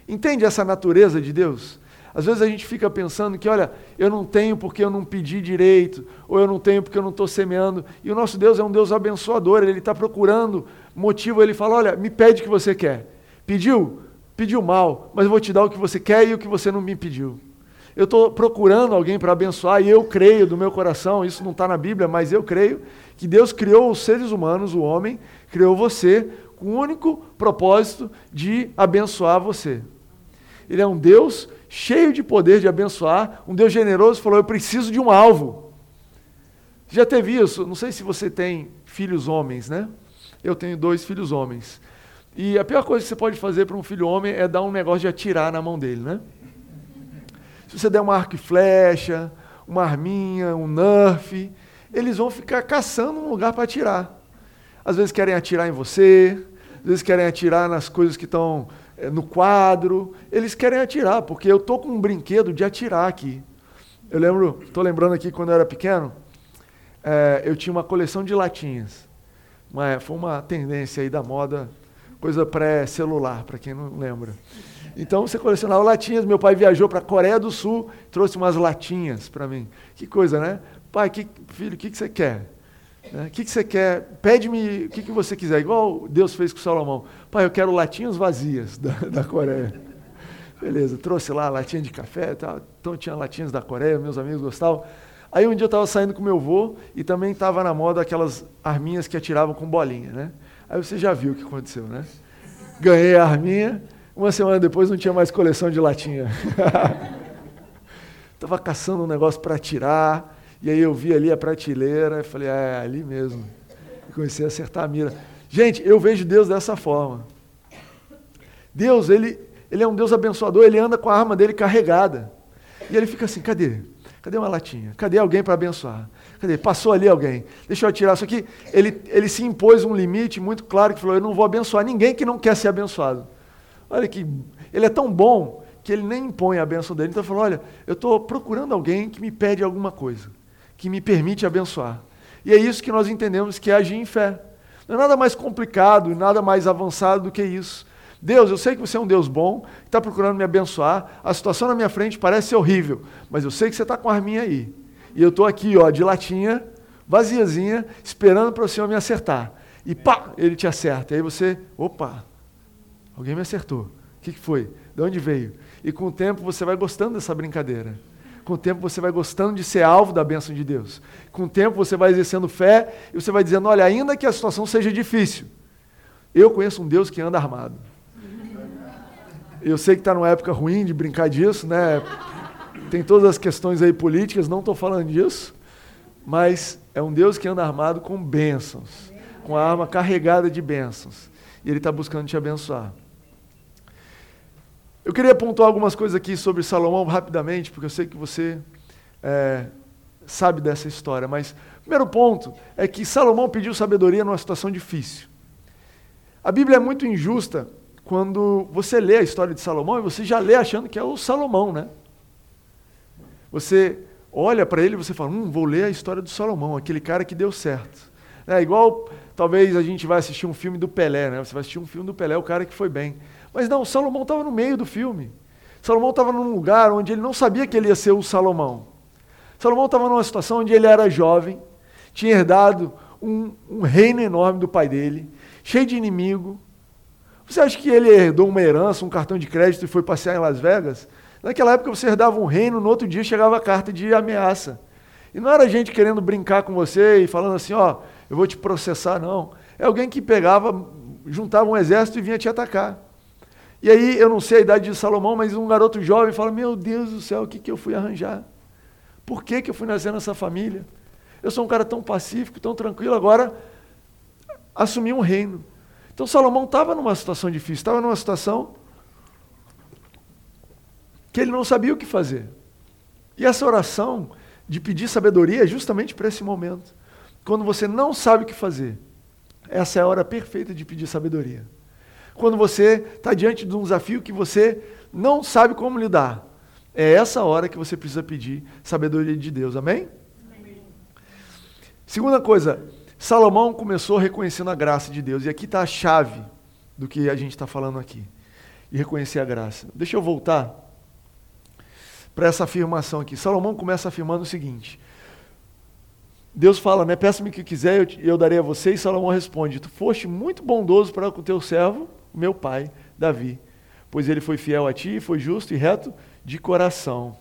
Entende 0.08 0.44
essa 0.44 0.64
natureza 0.64 1.20
de 1.20 1.32
Deus? 1.32 1.78
Às 2.14 2.24
vezes 2.24 2.40
a 2.40 2.46
gente 2.46 2.64
fica 2.64 2.88
pensando 2.88 3.38
que, 3.38 3.46
olha, 3.46 3.70
eu 3.98 4.08
não 4.08 4.24
tenho 4.24 4.56
porque 4.56 4.82
eu 4.82 4.88
não 4.88 5.04
pedi 5.04 5.42
direito, 5.42 6.06
ou 6.26 6.40
eu 6.40 6.46
não 6.46 6.58
tenho 6.58 6.82
porque 6.82 6.96
eu 6.96 7.02
não 7.02 7.10
estou 7.10 7.28
semeando. 7.28 7.84
E 8.02 8.10
o 8.10 8.14
nosso 8.14 8.38
Deus 8.38 8.58
é 8.58 8.64
um 8.64 8.70
Deus 8.70 8.90
abençoador, 8.90 9.62
ele 9.62 9.78
está 9.78 9.94
procurando 9.94 10.66
motivo, 10.94 11.42
ele 11.42 11.52
fala: 11.52 11.74
olha, 11.74 11.96
me 11.96 12.08
pede 12.08 12.40
o 12.40 12.44
que 12.44 12.50
você 12.50 12.74
quer. 12.74 13.14
Pediu? 13.46 14.06
pediu 14.36 14.60
mal, 14.60 15.10
mas 15.14 15.24
eu 15.24 15.30
vou 15.30 15.40
te 15.40 15.52
dar 15.52 15.64
o 15.64 15.70
que 15.70 15.78
você 15.78 15.98
quer 15.98 16.28
e 16.28 16.34
o 16.34 16.38
que 16.38 16.46
você 16.46 16.70
não 16.70 16.80
me 16.80 16.94
pediu. 16.94 17.40
Eu 17.96 18.04
estou 18.04 18.30
procurando 18.30 18.94
alguém 18.94 19.18
para 19.18 19.32
abençoar 19.32 19.82
e 19.82 19.88
eu 19.88 20.04
creio 20.04 20.46
do 20.46 20.54
meu 20.54 20.70
coração, 20.70 21.24
isso 21.24 21.42
não 21.42 21.52
está 21.52 21.66
na 21.66 21.78
Bíblia, 21.78 22.06
mas 22.06 22.30
eu 22.30 22.42
creio 22.42 22.82
que 23.16 23.26
Deus 23.26 23.54
criou 23.54 23.90
os 23.90 24.00
seres 24.00 24.30
humanos, 24.30 24.74
o 24.74 24.80
homem, 24.80 25.18
criou 25.50 25.74
você 25.74 26.28
com 26.56 26.66
o 26.66 26.78
único 26.78 27.24
propósito 27.38 28.10
de 28.30 28.70
abençoar 28.76 29.40
você. 29.40 29.82
Ele 30.68 30.82
é 30.82 30.86
um 30.86 30.96
Deus 30.96 31.48
cheio 31.70 32.12
de 32.12 32.22
poder 32.22 32.60
de 32.60 32.68
abençoar, 32.68 33.42
um 33.48 33.54
Deus 33.54 33.72
generoso, 33.72 34.20
falou: 34.20 34.38
Eu 34.38 34.44
preciso 34.44 34.92
de 34.92 35.00
um 35.00 35.10
alvo. 35.10 35.72
Já 36.88 37.06
teve 37.06 37.32
isso? 37.32 37.66
Não 37.66 37.74
sei 37.74 37.92
se 37.92 38.02
você 38.02 38.28
tem 38.28 38.68
filhos 38.84 39.26
homens, 39.26 39.70
né? 39.70 39.88
Eu 40.44 40.54
tenho 40.54 40.76
dois 40.76 41.04
filhos 41.04 41.32
homens. 41.32 41.80
E 42.36 42.58
a 42.58 42.64
pior 42.64 42.84
coisa 42.84 43.02
que 43.02 43.08
você 43.08 43.16
pode 43.16 43.38
fazer 43.38 43.64
para 43.64 43.76
um 43.76 43.82
filho 43.82 44.06
homem 44.06 44.34
é 44.34 44.46
dar 44.46 44.60
um 44.62 44.70
negócio 44.70 45.00
de 45.00 45.08
atirar 45.08 45.50
na 45.50 45.62
mão 45.62 45.78
dele, 45.78 46.02
né? 46.02 46.20
Se 47.66 47.78
você 47.78 47.90
der 47.90 48.00
um 48.00 48.10
arco 48.10 48.34
e 48.34 48.38
flecha, 48.38 49.32
uma 49.66 49.82
arminha, 49.82 50.54
um 50.54 50.68
nerf, 50.68 51.52
eles 51.92 52.18
vão 52.18 52.30
ficar 52.30 52.62
caçando 52.62 53.20
um 53.20 53.28
lugar 53.28 53.52
para 53.52 53.64
atirar. 53.64 54.20
Às 54.84 54.96
vezes 54.96 55.12
querem 55.12 55.34
atirar 55.34 55.68
em 55.68 55.72
você, 55.72 56.44
às 56.78 56.84
vezes 56.84 57.02
querem 57.02 57.26
atirar 57.26 57.68
nas 57.68 57.88
coisas 57.88 58.16
que 58.16 58.24
estão 58.24 58.68
é, 58.96 59.10
no 59.10 59.22
quadro. 59.22 60.14
Eles 60.30 60.54
querem 60.54 60.78
atirar, 60.78 61.22
porque 61.22 61.50
eu 61.50 61.58
tô 61.58 61.78
com 61.78 61.88
um 61.88 62.00
brinquedo 62.00 62.52
de 62.52 62.62
atirar 62.62 63.08
aqui. 63.08 63.42
Eu 64.10 64.20
lembro, 64.20 64.60
estou 64.62 64.82
lembrando 64.82 65.14
aqui 65.14 65.32
quando 65.32 65.48
eu 65.48 65.56
era 65.56 65.66
pequeno, 65.66 66.12
é, 67.02 67.42
eu 67.44 67.56
tinha 67.56 67.72
uma 67.72 67.82
coleção 67.82 68.22
de 68.22 68.34
latinhas 68.34 69.06
uma, 69.72 70.00
foi 70.00 70.16
uma 70.16 70.42
tendência 70.42 71.02
aí 71.02 71.10
da 71.10 71.22
moda, 71.22 71.68
coisa 72.20 72.46
pré-celular, 72.46 73.44
para 73.44 73.58
quem 73.58 73.74
não 73.74 73.98
lembra. 73.98 74.32
Então 74.96 75.26
você 75.26 75.38
colecionava 75.38 75.82
latinhas. 75.82 76.24
Meu 76.24 76.38
pai 76.38 76.54
viajou 76.54 76.88
para 76.88 77.00
a 77.00 77.02
Coreia 77.02 77.38
do 77.38 77.50
Sul, 77.50 77.90
trouxe 78.10 78.36
umas 78.36 78.56
latinhas 78.56 79.28
para 79.28 79.46
mim. 79.46 79.68
Que 79.94 80.06
coisa, 80.06 80.40
né? 80.40 80.60
Pai, 80.90 81.10
que, 81.10 81.28
filho, 81.48 81.74
o 81.74 81.76
que, 81.76 81.90
que 81.90 81.98
você 81.98 82.08
quer? 82.08 82.50
O 83.12 83.16
né? 83.16 83.30
que, 83.30 83.44
que 83.44 83.50
você 83.50 83.62
quer? 83.62 84.18
Pede-me 84.22 84.86
o 84.86 84.88
que, 84.88 85.02
que 85.02 85.12
você 85.12 85.36
quiser, 85.36 85.60
igual 85.60 86.08
Deus 86.08 86.34
fez 86.34 86.52
com 86.52 86.58
Salomão. 86.58 87.04
Pai, 87.30 87.44
eu 87.44 87.50
quero 87.50 87.70
latinhas 87.70 88.16
vazias 88.16 88.78
da, 88.78 88.92
da 89.10 89.22
Coreia. 89.22 89.80
Beleza, 90.60 90.96
trouxe 90.96 91.32
lá 91.32 91.50
latinha 91.50 91.82
de 91.82 91.90
café, 91.90 92.34
tal. 92.34 92.62
então 92.80 92.96
tinha 92.96 93.14
latinhas 93.14 93.52
da 93.52 93.60
Coreia, 93.60 93.98
meus 93.98 94.16
amigos 94.16 94.40
gostavam. 94.40 94.84
Aí 95.30 95.46
um 95.46 95.54
dia 95.54 95.64
eu 95.64 95.66
estava 95.66 95.86
saindo 95.86 96.14
com 96.14 96.22
meu 96.22 96.36
avô 96.36 96.76
e 96.94 97.04
também 97.04 97.32
estava 97.32 97.62
na 97.62 97.74
moda 97.74 98.00
aquelas 98.00 98.44
arminhas 98.64 99.06
que 99.06 99.16
atiravam 99.16 99.54
com 99.54 99.66
bolinha, 99.66 100.10
né? 100.10 100.32
Aí 100.68 100.82
você 100.82 100.96
já 100.96 101.12
viu 101.12 101.32
o 101.32 101.34
que 101.34 101.42
aconteceu, 101.42 101.84
né? 101.84 102.04
Ganhei 102.80 103.16
a 103.16 103.24
arminha, 103.24 103.82
uma 104.16 104.32
semana 104.32 104.58
depois 104.58 104.88
não 104.88 104.96
tinha 104.96 105.12
mais 105.12 105.30
coleção 105.30 105.70
de 105.70 105.78
latinha. 105.78 106.30
Estava 108.34 108.58
caçando 108.58 109.04
um 109.04 109.06
negócio 109.06 109.38
para 109.40 109.54
atirar, 109.54 110.34
e 110.62 110.70
aí 110.70 110.78
eu 110.78 110.94
vi 110.94 111.14
ali 111.14 111.30
a 111.30 111.36
prateleira 111.36 112.20
e 112.20 112.22
falei, 112.22 112.48
é, 112.48 112.80
ali 112.82 113.04
mesmo. 113.04 113.44
E 114.08 114.12
comecei 114.12 114.46
a 114.46 114.48
acertar 114.48 114.84
a 114.84 114.88
mira. 114.88 115.12
Gente, 115.50 115.86
eu 115.86 116.00
vejo 116.00 116.24
Deus 116.24 116.48
dessa 116.48 116.76
forma. 116.76 117.26
Deus, 118.74 119.10
ele, 119.10 119.38
ele 119.70 119.82
é 119.82 119.86
um 119.86 119.94
Deus 119.94 120.12
abençoador, 120.12 120.64
ele 120.64 120.78
anda 120.78 120.96
com 120.96 121.10
a 121.10 121.16
arma 121.16 121.36
dele 121.36 121.52
carregada. 121.52 122.32
E 122.90 122.96
ele 122.96 123.06
fica 123.06 123.26
assim, 123.26 123.42
cadê? 123.42 123.80
Cadê 124.22 124.38
uma 124.38 124.48
latinha? 124.48 124.92
Cadê 124.96 125.18
alguém 125.18 125.42
para 125.42 125.54
abençoar? 125.54 126.08
Cadê? 126.40 126.56
Passou 126.56 126.92
ali 126.92 127.06
alguém. 127.06 127.44
Deixa 127.68 127.86
eu 127.86 127.92
tirar 127.92 128.14
isso 128.14 128.24
aqui. 128.24 128.44
Ele, 128.72 129.00
ele 129.08 129.28
se 129.28 129.44
impôs 129.44 129.84
um 129.84 129.94
limite 129.94 130.40
muito 130.40 130.64
claro 130.64 130.94
que 130.94 131.00
falou: 131.00 131.16
eu 131.16 131.20
não 131.20 131.32
vou 131.32 131.44
abençoar 131.44 131.84
ninguém 131.84 132.14
que 132.14 132.24
não 132.24 132.38
quer 132.38 132.56
ser 132.56 132.68
abençoado. 132.68 133.35
Olha 133.88 134.06
que. 134.08 134.26
Ele 134.72 134.86
é 134.86 134.90
tão 134.90 135.10
bom 135.10 135.64
que 135.82 135.92
ele 135.92 136.02
nem 136.02 136.26
impõe 136.26 136.58
a 136.58 136.66
benção 136.66 136.96
dele. 136.96 137.10
Então 137.10 137.22
ele 137.22 137.28
falou: 137.28 137.42
olha, 137.42 137.60
eu 137.86 137.92
estou 137.92 138.18
procurando 138.20 138.74
alguém 138.74 139.08
que 139.08 139.20
me 139.20 139.30
pede 139.30 139.62
alguma 139.62 139.92
coisa, 139.92 140.30
que 140.76 140.90
me 140.90 141.00
permite 141.00 141.46
abençoar. 141.46 142.02
E 142.44 142.52
é 142.52 142.56
isso 142.56 142.82
que 142.82 142.92
nós 142.92 143.08
entendemos 143.08 143.58
que 143.58 143.70
é 143.70 143.74
agir 143.74 143.96
em 143.96 144.04
fé. 144.04 144.40
Não 144.88 144.96
é 144.96 144.98
nada 144.98 145.16
mais 145.16 145.34
complicado 145.34 146.10
e 146.10 146.14
nada 146.14 146.40
mais 146.40 146.66
avançado 146.66 147.24
do 147.24 147.30
que 147.30 147.42
isso. 147.42 147.86
Deus, 148.20 148.50
eu 148.50 148.56
sei 148.56 148.74
que 148.74 148.80
você 148.80 148.96
é 148.96 149.00
um 149.00 149.06
Deus 149.06 149.28
bom, 149.28 149.64
está 149.84 150.00
procurando 150.00 150.36
me 150.36 150.44
abençoar. 150.44 151.20
A 151.22 151.34
situação 151.34 151.68
na 151.68 151.74
minha 151.74 151.88
frente 151.88 152.18
parece 152.18 152.54
horrível, 152.54 153.02
mas 153.30 153.44
eu 153.44 153.50
sei 153.50 153.68
que 153.68 153.76
você 153.76 153.82
está 153.82 153.96
com 153.96 154.08
a 154.08 154.14
arminha 154.14 154.42
aí. 154.42 154.72
E 155.14 155.22
eu 155.22 155.28
estou 155.28 155.46
aqui, 155.46 155.76
ó, 155.76 155.90
de 155.90 156.02
latinha, 156.02 156.64
vaziazinha, 157.06 157.86
esperando 158.02 158.52
para 158.52 158.64
o 158.64 158.68
Senhor 158.68 158.88
me 158.88 158.94
acertar. 158.94 159.52
E 159.84 159.94
pá, 159.94 160.32
ele 160.36 160.56
te 160.56 160.66
acerta. 160.66 161.14
E 161.14 161.16
aí 161.16 161.22
você, 161.22 161.58
opa, 161.76 162.24
alguém 163.16 163.34
me 163.34 163.40
acertou. 163.40 163.90
O 164.18 164.20
que, 164.20 164.32
foi? 164.32 164.70
De 164.94 165.02
onde 165.02 165.18
veio? 165.18 165.54
E 165.84 165.92
com 165.92 166.06
o 166.06 166.12
tempo 166.12 166.42
você 166.42 166.64
vai 166.64 166.76
gostando 166.76 167.14
dessa 167.14 167.34
brincadeira. 167.34 167.94
Com 168.44 168.54
o 168.54 168.58
tempo 168.58 168.80
você 168.80 169.00
vai 169.00 169.10
gostando 169.10 169.54
de 169.54 169.64
ser 169.64 169.82
alvo 169.82 170.12
da 170.12 170.22
bênção 170.22 170.54
de 170.54 170.62
Deus. 170.62 171.02
Com 171.32 171.44
o 171.44 171.48
tempo 171.48 171.76
você 171.76 171.96
vai 171.96 172.10
exercendo 172.10 172.48
fé 172.48 172.94
e 173.12 173.20
você 173.20 173.32
vai 173.32 173.42
dizendo: 173.42 173.68
olha, 173.68 173.84
ainda 173.84 174.16
que 174.16 174.26
a 174.26 174.32
situação 174.32 174.66
seja 174.66 174.92
difícil, 174.92 175.46
eu 176.34 176.50
conheço 176.50 176.82
um 176.82 176.88
Deus 176.88 177.10
que 177.10 177.20
anda 177.20 177.38
armado. 177.38 177.76
Eu 179.60 179.76
sei 179.76 179.96
que 179.96 180.00
está 180.00 180.14
numa 180.14 180.28
época 180.28 180.52
ruim 180.52 180.84
de 180.84 180.94
brincar 180.94 181.28
disso, 181.28 181.66
né? 181.66 182.00
Tem 182.90 183.02
todas 183.02 183.28
as 183.28 183.38
questões 183.38 183.82
aí 183.82 183.92
políticas, 183.92 184.46
não 184.46 184.60
estou 184.60 184.74
falando 184.74 185.10
disso, 185.10 185.54
mas 186.24 186.78
é 186.94 187.02
um 187.02 187.12
Deus 187.12 187.36
que 187.36 187.48
anda 187.48 187.64
armado 187.64 188.00
com 188.00 188.22
bênçãos, 188.22 189.12
com 189.44 189.56
a 189.56 189.64
arma 189.64 189.86
carregada 189.86 190.48
de 190.48 190.62
bênçãos. 190.62 191.28
E 191.64 191.70
Ele 191.70 191.78
está 191.78 191.90
buscando 191.90 192.28
te 192.28 192.36
abençoar. 192.36 192.92
Eu 195.06 195.12
queria 195.12 195.36
pontuar 195.36 195.68
algumas 195.68 195.94
coisas 195.94 196.16
aqui 196.16 196.36
sobre 196.36 196.64
Salomão 196.64 197.04
rapidamente, 197.04 197.70
porque 197.70 197.86
eu 197.86 197.90
sei 197.90 198.06
que 198.06 198.16
você 198.16 198.58
é, 199.22 199.66
sabe 200.26 200.60
dessa 200.60 200.88
história. 200.88 201.28
Mas 201.28 201.52
o 201.78 201.82
primeiro 201.82 202.08
ponto 202.08 202.52
é 202.76 202.88
que 202.88 203.04
Salomão 203.04 203.48
pediu 203.48 203.72
sabedoria 203.72 204.24
numa 204.24 204.36
situação 204.36 204.68
difícil. 204.68 205.28
A 206.42 206.50
Bíblia 206.50 206.78
é 206.78 206.80
muito 206.80 207.06
injusta 207.06 207.68
quando 208.02 208.68
você 208.72 208.98
lê 208.98 209.18
a 209.18 209.22
história 209.22 209.54
de 209.54 209.60
Salomão 209.60 210.00
e 210.00 210.02
você 210.02 210.24
já 210.24 210.40
lê 210.40 210.56
achando 210.56 210.88
que 210.88 210.98
é 210.98 211.04
o 211.04 211.16
Salomão, 211.16 211.72
né? 211.72 211.86
Você 213.52 214.00
olha 214.32 214.66
para 214.66 214.82
ele 214.82 214.94
e 214.94 214.98
você 214.98 215.14
fala, 215.14 215.30
hum, 215.30 215.52
vou 215.52 215.66
ler 215.66 215.84
a 215.84 215.88
história 215.88 216.20
do 216.20 216.28
Salomão, 216.28 216.76
aquele 216.76 217.00
cara 217.00 217.24
que 217.24 217.36
deu 217.36 217.52
certo. 217.52 218.10
É 218.44 218.60
igual, 218.60 219.08
talvez 219.36 219.76
a 219.76 219.82
gente 219.82 220.04
vai 220.04 220.18
assistir 220.18 220.48
um 220.48 220.54
filme 220.54 220.76
do 220.78 220.88
Pelé, 220.88 221.30
né? 221.30 221.44
Você 221.44 221.52
vai 221.52 221.60
assistir 221.60 221.78
um 221.78 221.86
filme 221.86 222.08
do 222.08 222.12
Pelé, 222.12 222.36
o 222.36 222.42
cara 222.42 222.64
que 222.64 222.74
foi 222.74 222.88
bem. 222.88 223.16
Mas 223.56 223.70
não, 223.70 223.86
Salomão 223.86 224.20
estava 224.20 224.44
no 224.44 224.52
meio 224.52 224.76
do 224.76 224.84
filme. 224.84 225.32
Salomão 225.80 226.10
estava 226.10 226.30
num 226.30 226.52
lugar 226.52 226.92
onde 226.92 227.12
ele 227.12 227.22
não 227.22 227.32
sabia 227.32 227.66
que 227.66 227.74
ele 227.74 227.88
ia 227.88 227.94
ser 227.94 228.12
o 228.12 228.22
Salomão. 228.22 228.88
Salomão 229.58 229.86
estava 229.86 230.10
numa 230.10 230.22
situação 230.22 230.58
onde 230.58 230.74
ele 230.74 230.86
era 230.86 231.08
jovem, 231.08 231.58
tinha 232.12 232.32
herdado 232.32 232.92
um, 233.20 233.54
um 233.70 233.80
reino 233.80 234.20
enorme 234.20 234.60
do 234.60 234.68
pai 234.68 234.90
dele, 234.90 235.26
cheio 235.64 235.86
de 235.86 235.96
inimigo, 235.96 236.60
você 237.46 237.62
acha 237.62 237.78
que 237.78 237.88
ele 237.88 238.10
herdou 238.10 238.46
uma 238.46 238.60
herança, 238.60 239.06
um 239.06 239.08
cartão 239.08 239.38
de 239.38 239.46
crédito 239.46 239.86
e 239.86 239.88
foi 239.88 240.02
passear 240.02 240.36
em 240.36 240.38
Las 240.38 240.60
Vegas? 240.60 241.08
Naquela 241.42 241.72
época 241.72 241.88
você 241.88 242.08
herdava 242.08 242.38
um 242.38 242.44
reino, 242.44 242.78
no 242.78 242.90
outro 242.90 243.08
dia 243.08 243.24
chegava 243.24 243.56
a 243.56 243.60
carta 243.60 243.90
de 243.90 244.12
ameaça. 244.12 244.78
E 245.32 245.40
não 245.40 245.50
era 245.50 245.66
gente 245.66 245.92
querendo 245.92 246.20
brincar 246.20 246.62
com 246.62 246.74
você 246.74 247.20
e 247.22 247.26
falando 247.26 247.54
assim, 247.54 247.72
ó, 247.72 248.00
eu 248.28 248.36
vou 248.36 248.46
te 248.46 248.58
processar, 248.58 249.18
não. 249.18 249.52
É 249.78 249.86
alguém 249.86 250.10
que 250.10 250.20
pegava, 250.20 250.86
juntava 251.24 251.70
um 251.70 251.76
exército 251.76 252.18
e 252.18 252.22
vinha 252.22 252.36
te 252.36 252.50
atacar. 252.50 253.05
E 253.82 253.90
aí, 253.90 254.18
eu 254.18 254.28
não 254.28 254.40
sei 254.40 254.58
a 254.58 254.60
idade 254.62 254.90
de 254.90 254.96
Salomão, 254.96 255.36
mas 255.36 255.54
um 255.54 255.66
garoto 255.66 256.00
jovem 256.02 256.32
fala, 256.32 256.50
meu 256.50 256.74
Deus 256.74 257.10
do 257.10 257.20
céu, 257.20 257.42
o 257.42 257.46
que, 257.46 257.58
que 257.58 257.70
eu 257.70 257.76
fui 257.76 257.94
arranjar? 257.94 258.44
Por 259.24 259.42
que, 259.42 259.60
que 259.60 259.70
eu 259.70 259.74
fui 259.74 259.86
nascer 259.86 260.12
nessa 260.12 260.34
família? 260.34 260.86
Eu 261.42 261.50
sou 261.50 261.64
um 261.64 261.68
cara 261.68 261.84
tão 261.84 262.02
pacífico, 262.02 262.58
tão 262.58 262.74
tranquilo, 262.74 263.14
agora 263.14 263.54
assumi 264.74 265.12
um 265.12 265.20
reino. 265.20 265.64
Então 266.12 266.26
Salomão 266.26 266.64
estava 266.64 266.94
numa 266.94 267.14
situação 267.14 267.50
difícil, 267.50 267.74
estava 267.74 268.00
numa 268.00 268.16
situação 268.16 268.74
que 271.32 271.40
ele 271.40 271.50
não 271.50 271.62
sabia 271.64 271.92
o 271.92 271.96
que 271.96 272.06
fazer. 272.06 272.48
E 273.36 273.44
essa 273.44 273.66
oração 273.66 274.30
de 274.66 274.80
pedir 274.80 275.08
sabedoria 275.08 275.64
é 275.64 275.66
justamente 275.66 276.14
para 276.14 276.28
esse 276.28 276.42
momento. 276.42 276.94
Quando 277.44 277.64
você 277.64 277.86
não 277.86 278.14
sabe 278.14 278.44
o 278.44 278.46
que 278.46 278.54
fazer, 278.54 278.98
essa 279.68 279.98
é 279.98 280.02
a 280.02 280.06
hora 280.06 280.24
perfeita 280.24 280.74
de 280.74 280.84
pedir 280.84 281.06
sabedoria. 281.06 281.66
Quando 282.36 282.56
você 282.56 283.04
está 283.16 283.34
diante 283.34 283.64
de 283.64 283.74
um 283.74 283.82
desafio 283.82 284.22
que 284.22 284.32
você 284.32 284.82
não 285.12 285.42
sabe 285.42 285.74
como 285.74 285.98
lidar, 285.98 286.46
é 286.94 287.12
essa 287.12 287.42
hora 287.44 287.68
que 287.68 287.76
você 287.76 287.96
precisa 287.96 288.22
pedir 288.22 288.64
sabedoria 288.82 289.36
de 289.36 289.50
Deus. 289.50 289.76
Amém? 289.76 290.08
Amém. 290.58 290.82
Segunda 292.06 292.40
coisa, 292.40 292.84
Salomão 293.18 293.72
começou 293.72 294.18
reconhecendo 294.18 294.70
a 294.70 294.74
graça 294.74 295.10
de 295.10 295.20
Deus, 295.20 295.44
e 295.44 295.48
aqui 295.48 295.64
está 295.64 295.80
a 295.80 295.86
chave 295.86 296.42
do 296.96 297.08
que 297.08 297.28
a 297.28 297.36
gente 297.36 297.50
está 297.50 297.66
falando 297.66 297.98
aqui. 297.98 298.24
E 298.90 298.96
reconhecer 298.96 299.40
a 299.40 299.44
graça. 299.44 299.88
Deixa 299.94 300.16
eu 300.16 300.22
voltar 300.22 300.74
para 302.34 302.46
essa 302.46 302.64
afirmação 302.64 303.20
aqui. 303.20 303.36
Salomão 303.36 303.74
começa 303.74 304.08
afirmando 304.08 304.42
o 304.42 304.46
seguinte: 304.46 305.00
Deus 306.54 306.78
fala, 306.78 307.04
né? 307.04 307.16
Peça-me 307.16 307.50
o 307.50 307.52
que 307.52 307.64
quiser, 307.64 308.00
eu, 308.00 308.20
eu 308.20 308.38
darei 308.38 308.58
a 308.58 308.62
você. 308.62 308.92
E 308.92 308.98
Salomão 308.98 309.30
responde: 309.30 309.80
Tu 309.80 309.88
foste 309.88 310.28
muito 310.28 310.62
bondoso 310.62 311.12
para 311.12 311.30
com 311.32 311.40
o 311.40 311.44
teu 311.44 311.60
servo, 311.60 312.08
meu 312.36 312.54
pai, 312.54 312.90
Davi, 313.18 313.58
pois 314.10 314.28
ele 314.28 314.40
foi 314.40 314.56
fiel 314.56 314.86
a 314.86 314.92
ti, 314.92 315.18
foi 315.18 315.38
justo 315.38 315.72
e 315.72 315.76
reto 315.76 316.12
de 316.44 316.58
coração. 316.58 317.36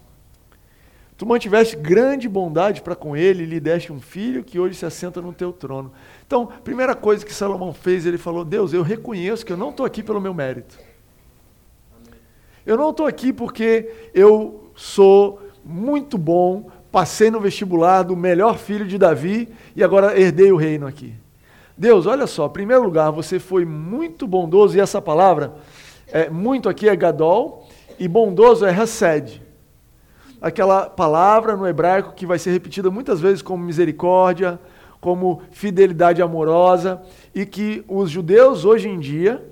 Tu 1.18 1.26
mantiveste 1.26 1.78
grande 1.78 2.28
bondade 2.28 2.82
para 2.82 2.96
com 2.96 3.16
ele 3.16 3.44
e 3.44 3.46
lhe 3.46 3.60
deste 3.60 3.92
um 3.92 4.02
filho 4.02 4.44
que 4.44 4.60
hoje 4.60 4.76
se 4.76 4.86
assenta 4.86 5.22
no 5.22 5.32
teu 5.32 5.54
trono. 5.54 5.94
Então, 6.26 6.48
primeira 6.64 6.94
coisa 6.94 7.26
que 7.26 7.34
Salomão 7.34 7.74
fez, 7.74 8.06
ele 8.06 8.18
falou: 8.18 8.44
Deus, 8.44 8.74
eu 8.74 8.82
reconheço 8.82 9.46
que 9.46 9.54
eu 9.54 9.58
não 9.58 9.70
estou 9.70 9.86
aqui 9.86 10.04
pelo 10.04 10.20
meu 10.20 10.34
mérito. 10.34 10.78
Eu 12.66 12.76
não 12.76 12.90
estou 12.90 13.06
aqui 13.06 13.32
porque 13.32 14.10
eu 14.14 14.72
sou 14.76 15.42
muito 15.64 16.18
bom, 16.18 16.70
passei 16.92 17.32
no 17.32 17.40
vestibular 17.40 18.04
do 18.04 18.16
melhor 18.16 18.58
filho 18.58 18.86
de 18.86 18.98
Davi 18.98 19.48
e 19.76 19.84
agora 19.84 20.20
herdei 20.20 20.52
o 20.52 20.58
reino 20.58 20.86
aqui. 20.86 21.14
Deus, 21.78 22.06
olha 22.06 22.28
só, 22.28 22.46
em 22.46 22.50
primeiro 22.50 22.84
lugar, 22.84 23.12
você 23.12 23.40
foi 23.40 23.66
muito 23.66 24.28
bondoso, 24.28 24.78
e 24.78 24.80
essa 24.80 25.02
palavra, 25.02 25.56
é, 26.08 26.30
muito 26.30 26.70
aqui 26.70 26.88
é 26.88 26.96
gadol, 26.96 27.68
e 28.00 28.08
bondoso 28.08 28.66
é 28.66 28.72
hesed 28.72 29.46
aquela 30.46 30.88
palavra 30.88 31.56
no 31.56 31.68
hebraico 31.68 32.14
que 32.14 32.24
vai 32.24 32.38
ser 32.38 32.52
repetida 32.52 32.92
muitas 32.92 33.20
vezes 33.20 33.42
como 33.42 33.64
misericórdia, 33.64 34.60
como 35.02 35.42
fidelidade 35.52 36.22
amorosa, 36.22 37.02
e 37.34 37.48
que 37.48 37.84
os 37.88 38.12
judeus 38.12 38.64
hoje 38.64 38.88
em 38.88 39.00
dia, 39.00 39.44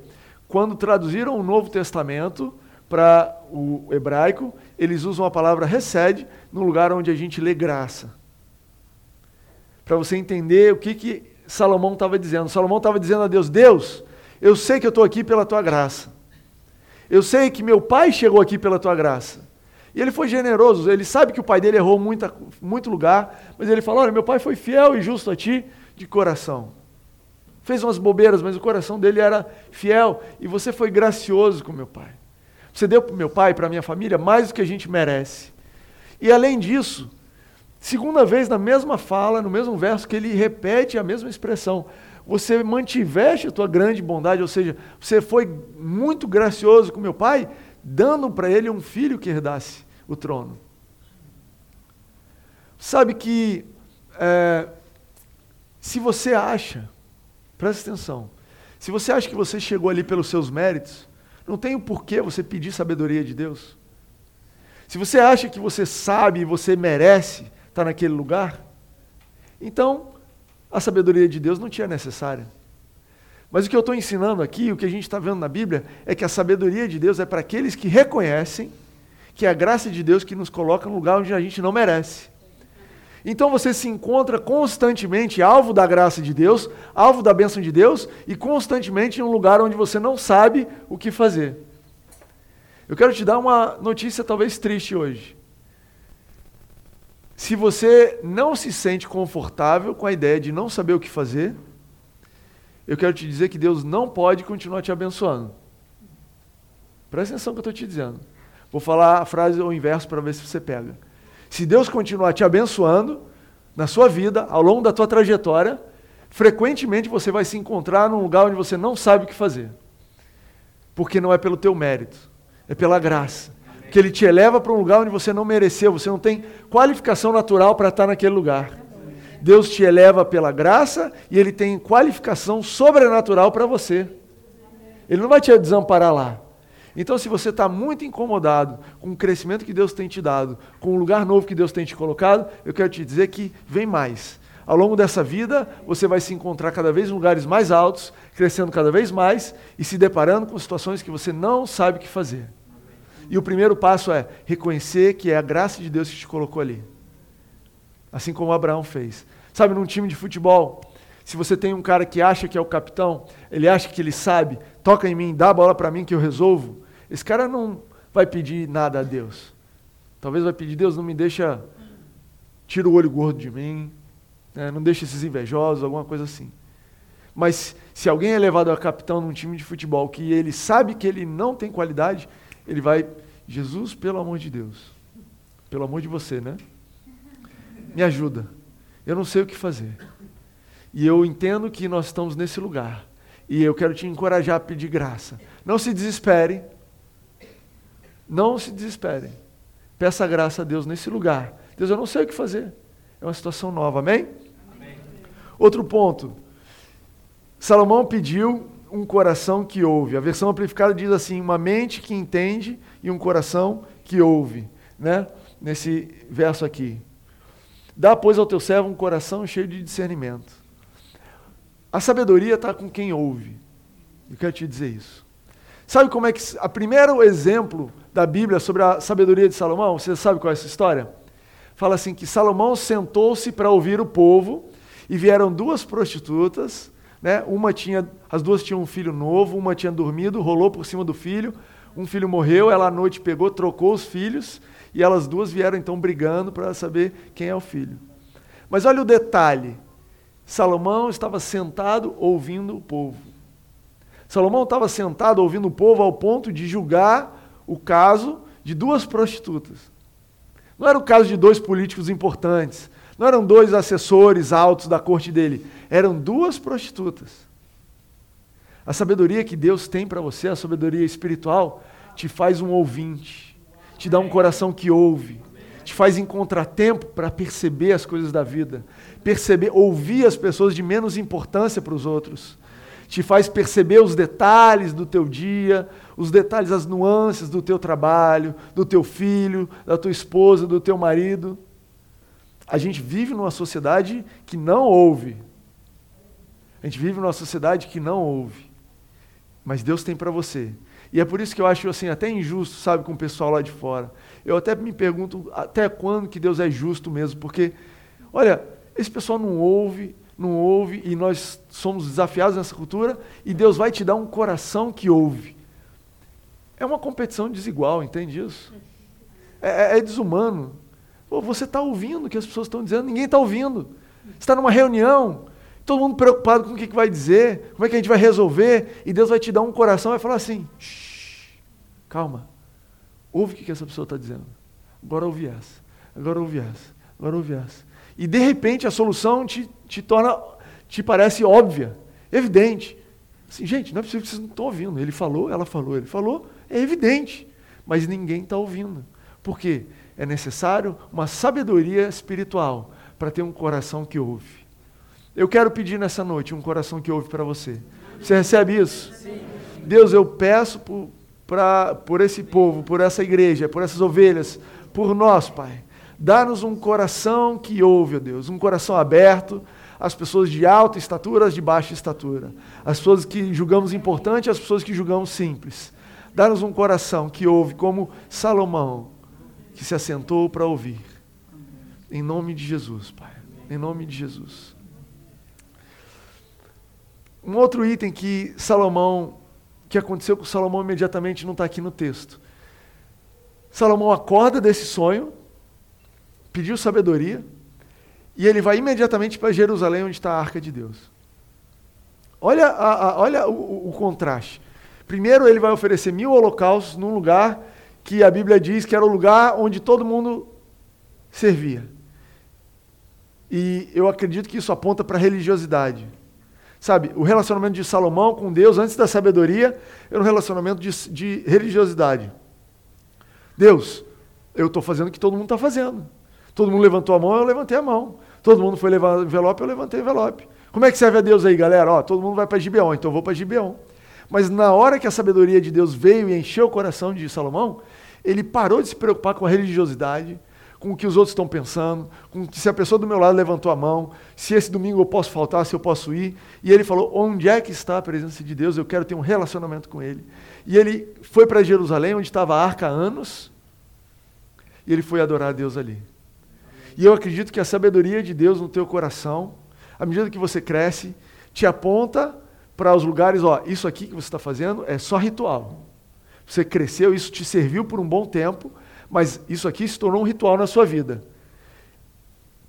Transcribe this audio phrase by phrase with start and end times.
[0.48, 2.54] quando traduziram o Novo Testamento
[2.88, 8.14] para o hebraico, eles usam a palavra recede no lugar onde a gente lê graça.
[9.84, 12.50] Para você entender o que, que Salomão estava dizendo.
[12.50, 14.04] Salomão estava dizendo a Deus: Deus,
[14.42, 16.12] eu sei que eu estou aqui pela tua graça.
[17.10, 19.48] Eu sei que meu pai chegou aqui pela tua graça.
[19.96, 23.70] E ele foi generoso, ele sabe que o pai dele errou muita, muito lugar, mas
[23.70, 25.64] ele falou: Olha, meu pai foi fiel e justo a ti
[25.96, 26.72] de coração.
[27.62, 31.88] Fez umas bobeiras, mas o coração dele era fiel e você foi gracioso com meu
[31.88, 32.10] pai.
[32.74, 35.54] Você deu para meu pai e para minha família mais do que a gente merece.
[36.20, 37.10] E além disso,
[37.84, 41.86] segunda vez na mesma fala, no mesmo verso, que ele repete a mesma expressão.
[42.26, 45.46] Você mantiveste a tua grande bondade, ou seja, você foi
[45.78, 47.50] muito gracioso com meu pai,
[47.84, 50.58] dando para ele um filho que herdasse o trono.
[52.80, 53.66] Sabe que
[54.18, 54.70] é,
[55.78, 56.90] se você acha,
[57.58, 58.30] presta atenção,
[58.80, 61.06] se você acha que você chegou ali pelos seus méritos,
[61.46, 63.78] não tem o porquê você pedir sabedoria de Deus.
[64.88, 68.62] Se você acha que você sabe e você merece estar naquele lugar,
[69.60, 70.14] então
[70.72, 72.46] a sabedoria de Deus não tinha necessária.
[73.52, 75.84] Mas o que eu estou ensinando aqui, o que a gente está vendo na Bíblia,
[76.06, 78.72] é que a sabedoria de Deus é para aqueles que reconhecem
[79.36, 81.72] que é a graça de Deus que nos coloca no lugar onde a gente não
[81.72, 82.30] merece.
[83.26, 88.08] Então você se encontra constantemente alvo da graça de Deus, alvo da bênção de Deus,
[88.28, 91.58] e constantemente em um lugar onde você não sabe o que fazer.
[92.88, 95.36] Eu quero te dar uma notícia talvez triste hoje.
[97.44, 101.54] Se você não se sente confortável com a ideia de não saber o que fazer,
[102.88, 105.54] eu quero te dizer que Deus não pode continuar te abençoando.
[107.12, 108.22] Presta atenção no que eu estou te dizendo.
[108.72, 110.98] Vou falar a frase ao inverso para ver se você pega.
[111.50, 113.24] Se Deus continuar te abençoando
[113.76, 115.82] na sua vida, ao longo da tua trajetória,
[116.30, 119.70] frequentemente você vai se encontrar num lugar onde você não sabe o que fazer.
[120.96, 122.32] Porque não é pelo teu mérito,
[122.70, 123.52] é pela graça.
[123.94, 127.32] Que ele te eleva para um lugar onde você não mereceu, você não tem qualificação
[127.32, 128.72] natural para estar naquele lugar.
[129.40, 134.10] Deus te eleva pela graça e ele tem qualificação sobrenatural para você.
[135.08, 136.42] Ele não vai te desamparar lá.
[136.96, 140.96] Então, se você está muito incomodado com o crescimento que Deus tem te dado, com
[140.96, 144.40] o lugar novo que Deus tem te colocado, eu quero te dizer que vem mais.
[144.66, 148.72] Ao longo dessa vida, você vai se encontrar cada vez em lugares mais altos, crescendo
[148.72, 152.50] cada vez mais e se deparando com situações que você não sabe o que fazer.
[153.30, 156.62] E o primeiro passo é reconhecer que é a graça de Deus que te colocou
[156.62, 156.84] ali.
[158.12, 159.26] Assim como Abraão fez.
[159.54, 160.82] Sabe, num time de futebol,
[161.24, 164.12] se você tem um cara que acha que é o capitão, ele acha que ele
[164.12, 166.84] sabe, toca em mim, dá a bola para mim que eu resolvo.
[167.10, 167.82] Esse cara não
[168.14, 169.54] vai pedir nada a Deus.
[170.20, 171.64] Talvez vai pedir, Deus, não me deixa,
[172.68, 173.92] tira o olho gordo de mim,
[174.54, 174.72] né?
[174.72, 176.52] não deixa esses invejosos, alguma coisa assim.
[177.36, 181.08] Mas se alguém é levado a capitão num time de futebol que ele sabe que
[181.08, 182.30] ele não tem qualidade,
[182.68, 183.08] ele vai,
[183.48, 184.92] Jesus, pelo amor de Deus,
[185.70, 186.58] pelo amor de você, né?
[187.96, 188.48] Me ajuda.
[189.06, 189.98] Eu não sei o que fazer.
[190.94, 193.06] E eu entendo que nós estamos nesse lugar.
[193.50, 195.40] E eu quero te encorajar a pedir graça.
[195.66, 196.62] Não se desespere.
[198.28, 199.32] Não se desespere.
[199.98, 201.60] Peça graça a Deus nesse lugar.
[201.78, 202.74] Deus, eu não sei o que fazer.
[203.20, 204.00] É uma situação nova.
[204.00, 204.28] Amém?
[204.76, 204.98] Amém.
[205.60, 206.34] Outro ponto.
[207.60, 210.16] Salomão pediu um coração que ouve.
[210.16, 214.70] A versão amplificada diz assim: uma mente que entende e um coração que ouve.
[214.98, 215.28] Né?
[215.60, 217.02] Nesse verso aqui.
[217.96, 220.64] Dá, pois, ao teu servo um coração cheio de discernimento
[221.94, 223.56] a sabedoria está com quem ouve.
[224.28, 225.24] Eu quero te dizer isso.
[225.86, 226.42] Sabe como é que.
[226.58, 230.66] O primeiro exemplo da Bíblia sobre a sabedoria de Salomão, você sabe qual é essa
[230.66, 231.08] história?
[231.76, 234.72] Fala assim: que Salomão sentou-se para ouvir o povo
[235.08, 236.92] e vieram duas prostitutas.
[237.24, 237.42] Né?
[237.48, 241.14] Uma tinha, as duas tinham um filho novo, uma tinha dormido, rolou por cima do
[241.14, 241.54] filho,
[241.96, 244.62] um filho morreu, ela à noite pegou, trocou os filhos,
[244.94, 247.98] e elas duas vieram então brigando para saber quem é o filho.
[248.70, 249.78] Mas olha o detalhe:
[250.46, 253.18] Salomão estava sentado ouvindo o povo.
[254.28, 259.92] Salomão estava sentado ouvindo o povo ao ponto de julgar o caso de duas prostitutas.
[260.78, 262.90] Não era o caso de dois políticos importantes,
[263.24, 267.48] não eram dois assessores altos da corte dele, eram duas prostitutas.
[268.86, 271.82] A sabedoria que Deus tem para você, a sabedoria espiritual,
[272.18, 273.58] te faz um ouvinte,
[273.98, 275.40] te dá um coração que ouve,
[275.86, 278.84] te faz encontrar tempo para perceber as coisas da vida,
[279.24, 282.58] perceber, ouvir as pessoas de menos importância para os outros.
[283.08, 288.54] Te faz perceber os detalhes do teu dia, os detalhes, as nuances do teu trabalho,
[288.76, 291.58] do teu filho, da tua esposa, do teu marido.
[292.74, 295.38] A gente vive numa sociedade que não ouve.
[296.82, 298.72] A gente vive numa sociedade que não ouve.
[299.64, 300.74] Mas Deus tem para você.
[301.12, 303.62] E é por isso que eu acho assim até injusto, sabe, com o pessoal lá
[303.62, 304.12] de fora.
[304.44, 307.74] Eu até me pergunto até quando que Deus é justo mesmo, porque
[308.34, 308.60] olha,
[308.98, 313.92] esse pessoal não ouve, não ouve, e nós somos desafiados nessa cultura, e Deus vai
[313.92, 315.56] te dar um coração que ouve.
[316.76, 318.74] É uma competição desigual, entende isso?
[319.62, 320.82] É, é, é desumano.
[321.34, 323.88] Pô, você está ouvindo o que as pessoas estão dizendo, ninguém está ouvindo.
[324.24, 325.46] Você está numa reunião,
[325.84, 328.20] todo mundo preocupado com o que, que vai dizer, como é que a gente vai
[328.20, 330.68] resolver, e Deus vai te dar um coração e vai falar assim:
[332.08, 332.48] calma,
[333.32, 334.46] ouve o que, que essa pessoa está dizendo.
[335.02, 335.82] Agora ouve essa,
[336.16, 337.84] agora ouve essa, agora ouve essa.
[338.16, 340.40] E de repente a solução te, te torna,
[340.88, 341.98] te parece óbvia,
[342.32, 342.96] evidente.
[343.50, 345.00] Assim, gente, não é possível que vocês não estão ouvindo.
[345.00, 347.48] Ele falou, ela falou, ele falou, é evidente.
[347.88, 349.04] Mas ninguém está ouvindo.
[349.42, 349.88] Por quê?
[350.18, 354.64] É necessário uma sabedoria espiritual para ter um coração que ouve.
[355.36, 357.80] Eu quero pedir nessa noite um coração que ouve para você.
[358.22, 359.12] Você recebe isso?
[359.14, 359.42] Sim.
[359.84, 361.10] Deus, eu peço por,
[361.48, 364.60] pra, por esse povo, por essa igreja, por essas ovelhas,
[364.94, 365.84] por nós, Pai.
[366.18, 369.62] Dá-nos um coração que ouve, ó Deus, um coração aberto
[370.00, 372.54] às pessoas de alta estatura, às de baixa estatura,
[372.86, 375.92] as pessoas que julgamos importante, as pessoas que julgamos simples.
[376.34, 379.12] Dá-nos um coração que ouve, como Salomão,
[379.74, 381.00] que se assentou para ouvir.
[382.12, 383.32] Em nome de Jesus, Pai.
[383.70, 384.76] Em nome de Jesus.
[387.44, 389.40] Um outro item que Salomão,
[389.90, 392.40] que aconteceu com Salomão imediatamente, não está aqui no texto.
[393.70, 395.34] Salomão acorda desse sonho,
[396.52, 397.44] pediu sabedoria,
[398.38, 401.12] e ele vai imediatamente para Jerusalém, onde está a arca de Deus.
[402.40, 404.62] Olha, a, a, olha o, o, contraste.
[405.08, 407.60] Primeiro, ele vai oferecer mil holocaustos num lugar
[408.04, 410.48] que a Bíblia diz que era o lugar onde todo mundo
[411.32, 411.88] servia.
[413.50, 416.08] E eu acredito que isso aponta para a religiosidade.
[416.80, 419.80] Sabe, o relacionamento de Salomão com Deus, antes da sabedoria,
[420.12, 422.30] era um relacionamento de, de religiosidade.
[423.58, 424.04] Deus,
[424.54, 426.06] eu estou fazendo o que todo mundo está fazendo.
[426.54, 428.16] Todo mundo levantou a mão, eu levantei a mão.
[428.42, 430.48] Todo mundo foi levar envelope, eu levantei envelope.
[430.72, 431.92] Como é que serve a Deus aí, galera?
[431.92, 433.76] Ó, todo mundo vai para Gibeon, então eu vou para Gibeon.
[434.34, 437.82] Mas na hora que a sabedoria de Deus veio e encheu o coração de Salomão,
[438.26, 440.40] ele parou de se preocupar com a religiosidade,
[440.80, 443.72] com o que os outros estão pensando, com se a pessoa do meu lado levantou
[443.72, 446.36] a mão, se esse domingo eu posso faltar, se eu posso ir.
[446.64, 448.76] E ele falou: onde é que está a presença de Deus?
[448.76, 450.26] Eu quero ter um relacionamento com Ele.
[450.66, 453.52] E ele foi para Jerusalém, onde estava a arca há anos,
[454.88, 456.02] e ele foi adorar a Deus ali.
[456.98, 459.54] E eu acredito que a sabedoria de Deus no teu coração,
[460.00, 461.14] à medida que você cresce,
[461.54, 462.42] te aponta
[462.76, 465.86] para os lugares, ó, isso aqui que você está fazendo é só ritual.
[466.46, 468.72] Você cresceu, isso te serviu por um bom tempo,
[469.10, 471.24] mas isso aqui se tornou um ritual na sua vida.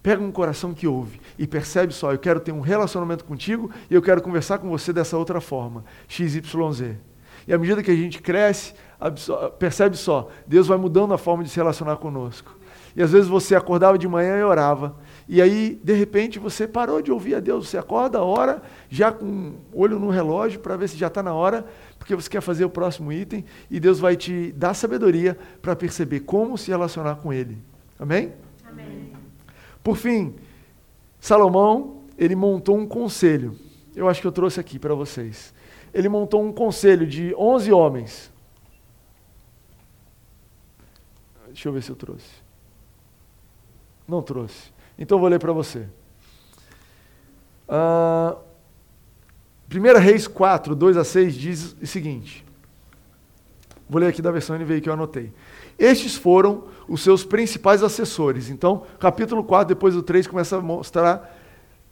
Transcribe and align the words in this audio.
Pega 0.03 0.23
um 0.23 0.31
coração 0.31 0.75
que 0.75 0.87
ouve 0.87 1.19
e 1.38 1.47
percebe 1.47 1.93
só, 1.95 2.12
eu 2.12 2.19
quero 2.19 2.38
ter 2.38 2.53
um 2.53 2.61
relacionamento 2.61 3.25
contigo 3.25 3.71
e 3.90 3.95
eu 3.95 4.03
quero 4.03 4.21
conversar 4.21 4.59
com 4.59 4.69
você 4.69 4.93
dessa 4.93 5.17
outra 5.17 5.40
forma, 5.40 5.83
XYZ. 6.07 6.97
E 7.47 7.55
à 7.55 7.59
medida 7.59 7.83
que 7.83 7.90
a 7.90 7.97
gente 7.97 8.21
cresce, 8.21 8.75
percebe 9.59 9.97
só, 9.97 10.29
Deus 10.47 10.67
vai 10.67 10.77
mudando 10.77 11.14
a 11.14 11.19
forma 11.19 11.43
de 11.43 11.49
se 11.49 11.57
relacionar 11.57 11.97
conosco. 11.97 12.55
E 12.95 13.03
às 13.03 13.12
vezes 13.12 13.29
você 13.29 13.55
acordava 13.57 13.99
de 13.99 14.07
manhã 14.07 14.38
e 14.38 14.43
orava. 14.45 14.95
E 15.29 15.41
aí, 15.41 15.81
de 15.83 15.95
repente, 15.95 16.39
você 16.39 16.69
parou 16.69 17.01
de 17.01 17.11
ouvir 17.11 17.35
a 17.35 17.41
Deus. 17.41 17.69
Você 17.69 17.79
acorda 17.79 18.19
a 18.19 18.23
hora, 18.23 18.63
já 18.91 19.11
com 19.11 19.55
olho 19.73 19.99
no 19.99 20.11
relógio, 20.11 20.61
para 20.61 20.77
ver 20.77 20.89
se 20.89 20.97
já 20.97 21.07
está 21.07 21.23
na 21.23 21.33
hora, 21.33 21.65
porque 21.99 22.15
você 22.15 22.29
quer 22.29 22.43
fazer 22.43 22.65
o 22.65 22.71
próximo 22.71 23.11
item. 23.13 23.45
E 23.71 23.81
Deus 23.81 23.99
vai 23.99 24.17
te 24.17 24.53
dar 24.53 24.75
sabedoria 24.75 25.39
para 25.63 25.75
perceber 25.75 26.21
como 26.21 26.59
se 26.59 26.71
relacionar 26.71 27.17
com 27.17 27.33
Ele. 27.33 27.59
Amém? 27.99 28.33
Amém. 28.67 29.13
Por 29.83 29.97
fim, 29.97 30.35
Salomão, 31.19 32.03
ele 32.19 32.37
montou 32.37 32.77
um 32.77 32.87
conselho. 32.87 33.59
Eu 33.97 34.09
acho 34.09 34.21
que 34.21 34.27
eu 34.27 34.33
trouxe 34.33 34.61
aqui 34.61 34.79
para 34.79 34.95
vocês. 34.95 35.55
Ele 35.93 36.09
montou 36.09 36.43
um 36.43 36.53
conselho 36.53 37.07
de 37.07 37.35
11 37.35 37.73
homens. 37.73 38.33
Deixa 41.47 41.69
eu 41.69 41.73
ver 41.73 41.83
se 41.83 41.91
eu 41.91 41.97
trouxe. 41.97 42.29
Não 44.07 44.21
trouxe. 44.21 44.73
Então 44.99 45.19
vou 45.19 45.29
ler 45.29 45.39
para 45.39 45.53
você. 45.53 45.87
Uh, 47.69 48.37
1 49.73 49.99
Reis 49.99 50.27
4, 50.27 50.75
2 50.75 50.97
a 50.97 51.05
6 51.05 51.35
diz 51.35 51.77
o 51.83 51.87
seguinte. 51.87 52.45
Vou 53.89 54.01
ler 54.01 54.09
aqui 54.09 54.23
da 54.23 54.31
versão 54.31 54.59
NVI 54.59 54.81
que 54.81 54.89
eu 54.89 54.93
anotei. 54.93 55.33
Estes 55.79 56.15
foram 56.15 56.65
os 56.89 57.03
seus 57.03 57.25
principais 57.25 57.83
assessores. 57.83 58.49
Então, 58.49 58.85
capítulo 58.99 59.45
4, 59.45 59.69
depois 59.75 59.95
do 59.95 60.03
3, 60.03 60.27
começa 60.27 60.57
a 60.57 60.61
mostrar 60.61 61.37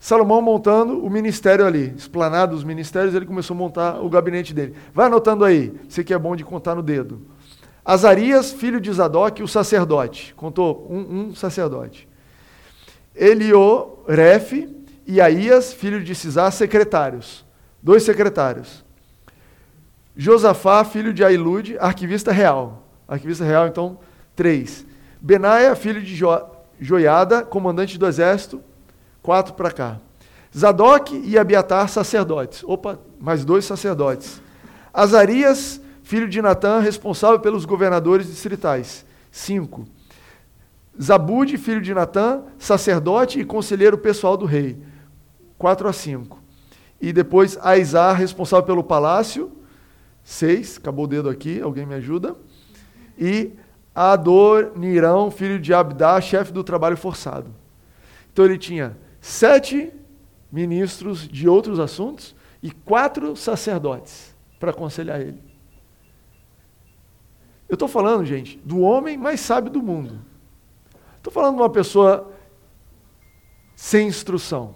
Salomão 0.03 0.43
montando 0.43 0.99
o 0.99 1.09
ministério 1.09 1.65
ali, 1.65 1.95
explanado 1.97 2.57
os 2.57 2.65
ministérios, 2.65 3.15
ele 3.15 3.25
começou 3.25 3.55
a 3.55 3.59
montar 3.59 4.01
o 4.01 4.09
gabinete 4.09 4.53
dele. 4.53 4.75
Vai 4.93 5.07
anotando 5.07 5.45
aí, 5.45 5.73
você 5.89 6.03
que 6.03 6.13
é 6.13 6.19
bom 6.19 6.35
de 6.35 6.45
contar 6.45 6.75
no 6.75 6.83
dedo. 6.83 7.21
Azarias, 7.85 8.53
filho 8.53 8.81
de 8.81 8.93
Zadok, 8.93 9.45
o 9.45 9.49
sacerdote. 9.49 10.35
Contou 10.35 10.89
um, 10.91 11.29
um 11.29 11.35
sacerdote. 11.37 12.09
Elioref 13.15 14.69
e 15.07 15.21
Aías, 15.21 15.73
filho 15.73 16.03
de 16.03 16.15
Cisá, 16.15 16.51
secretários. 16.51 17.45
Dois 17.83 18.03
secretários. 18.03 18.85
Josafá, 20.17 20.85
filho 20.85 21.13
de 21.13 21.25
Ailude, 21.25 21.77
arquivista 21.79 22.33
real. 22.33 22.87
Arquivista 23.09 23.45
real, 23.45 23.67
então, 23.67 23.99
três. 24.37 24.87
Benaia, 25.21 25.75
filho 25.75 26.01
de 26.01 26.15
jo 26.15 26.29
Joiada, 26.81 27.45
comandante 27.45 27.97
do 27.97 28.09
exército, 28.09 28.61
quatro 29.23 29.55
para 29.55 29.71
cá. 29.71 30.01
Zadok 30.57 31.17
e 31.25 31.39
Abiatar, 31.39 31.89
sacerdotes. 31.89 32.65
Opa, 32.65 32.99
mais 33.21 33.45
dois 33.45 33.65
sacerdotes. 33.65 34.43
Azarias, 34.93 35.81
filho 36.03 36.29
de 36.29 36.43
Natã, 36.43 36.81
responsável 36.81 37.39
pelos 37.39 37.65
governadores 37.65 38.27
distritais. 38.27 39.07
Cinco. 39.31 39.87
Zabude, 41.01 41.57
filho 41.57 41.81
de 41.81 41.95
Natã, 41.95 42.43
sacerdote 42.59 43.41
e 43.41 43.45
conselheiro 43.45 43.97
pessoal 43.97 44.37
do 44.37 44.45
rei. 44.45 44.79
4 45.59 45.89
a 45.89 45.93
5. 45.93 46.41
E 47.01 47.13
depois 47.13 47.59
Aizar, 47.63 48.17
responsável 48.17 48.65
pelo 48.65 48.85
palácio. 48.85 49.53
6, 50.23 50.79
acabou 50.79 51.05
o 51.05 51.09
dedo 51.09 51.29
aqui, 51.29 51.61
alguém 51.61 51.87
me 51.87 51.95
ajuda. 51.95 52.37
E 53.19 53.53
Adonirão, 53.95 55.31
filho 55.31 55.59
de 55.59 55.75
Abdá, 55.75 56.21
chefe 56.21 56.53
do 56.53 56.65
trabalho 56.65 56.97
forçado. 56.97 57.55
Então 58.33 58.45
ele 58.45 58.57
tinha 58.57 58.97
sete 59.21 59.93
ministros 60.51 61.29
de 61.29 61.49
outros 61.49 61.79
assuntos 61.79 62.35
e 62.63 62.71
quatro 62.71 63.37
sacerdotes 63.37 64.35
para 64.59 64.71
aconselhar 64.71 65.21
ele. 65.21 65.43
Eu 67.69 67.75
estou 67.75 67.89
falando, 67.89 68.25
gente, 68.25 68.59
do 68.65 68.81
homem 68.81 69.17
mais 69.17 69.41
sábio 69.41 69.71
do 69.71 69.83
mundo. 69.83 70.21
Estou 71.23 71.33
falando 71.33 71.55
de 71.55 71.63
uma 71.63 71.71
pessoa 71.71 72.33
sem 73.77 74.09
instrução. 74.09 74.75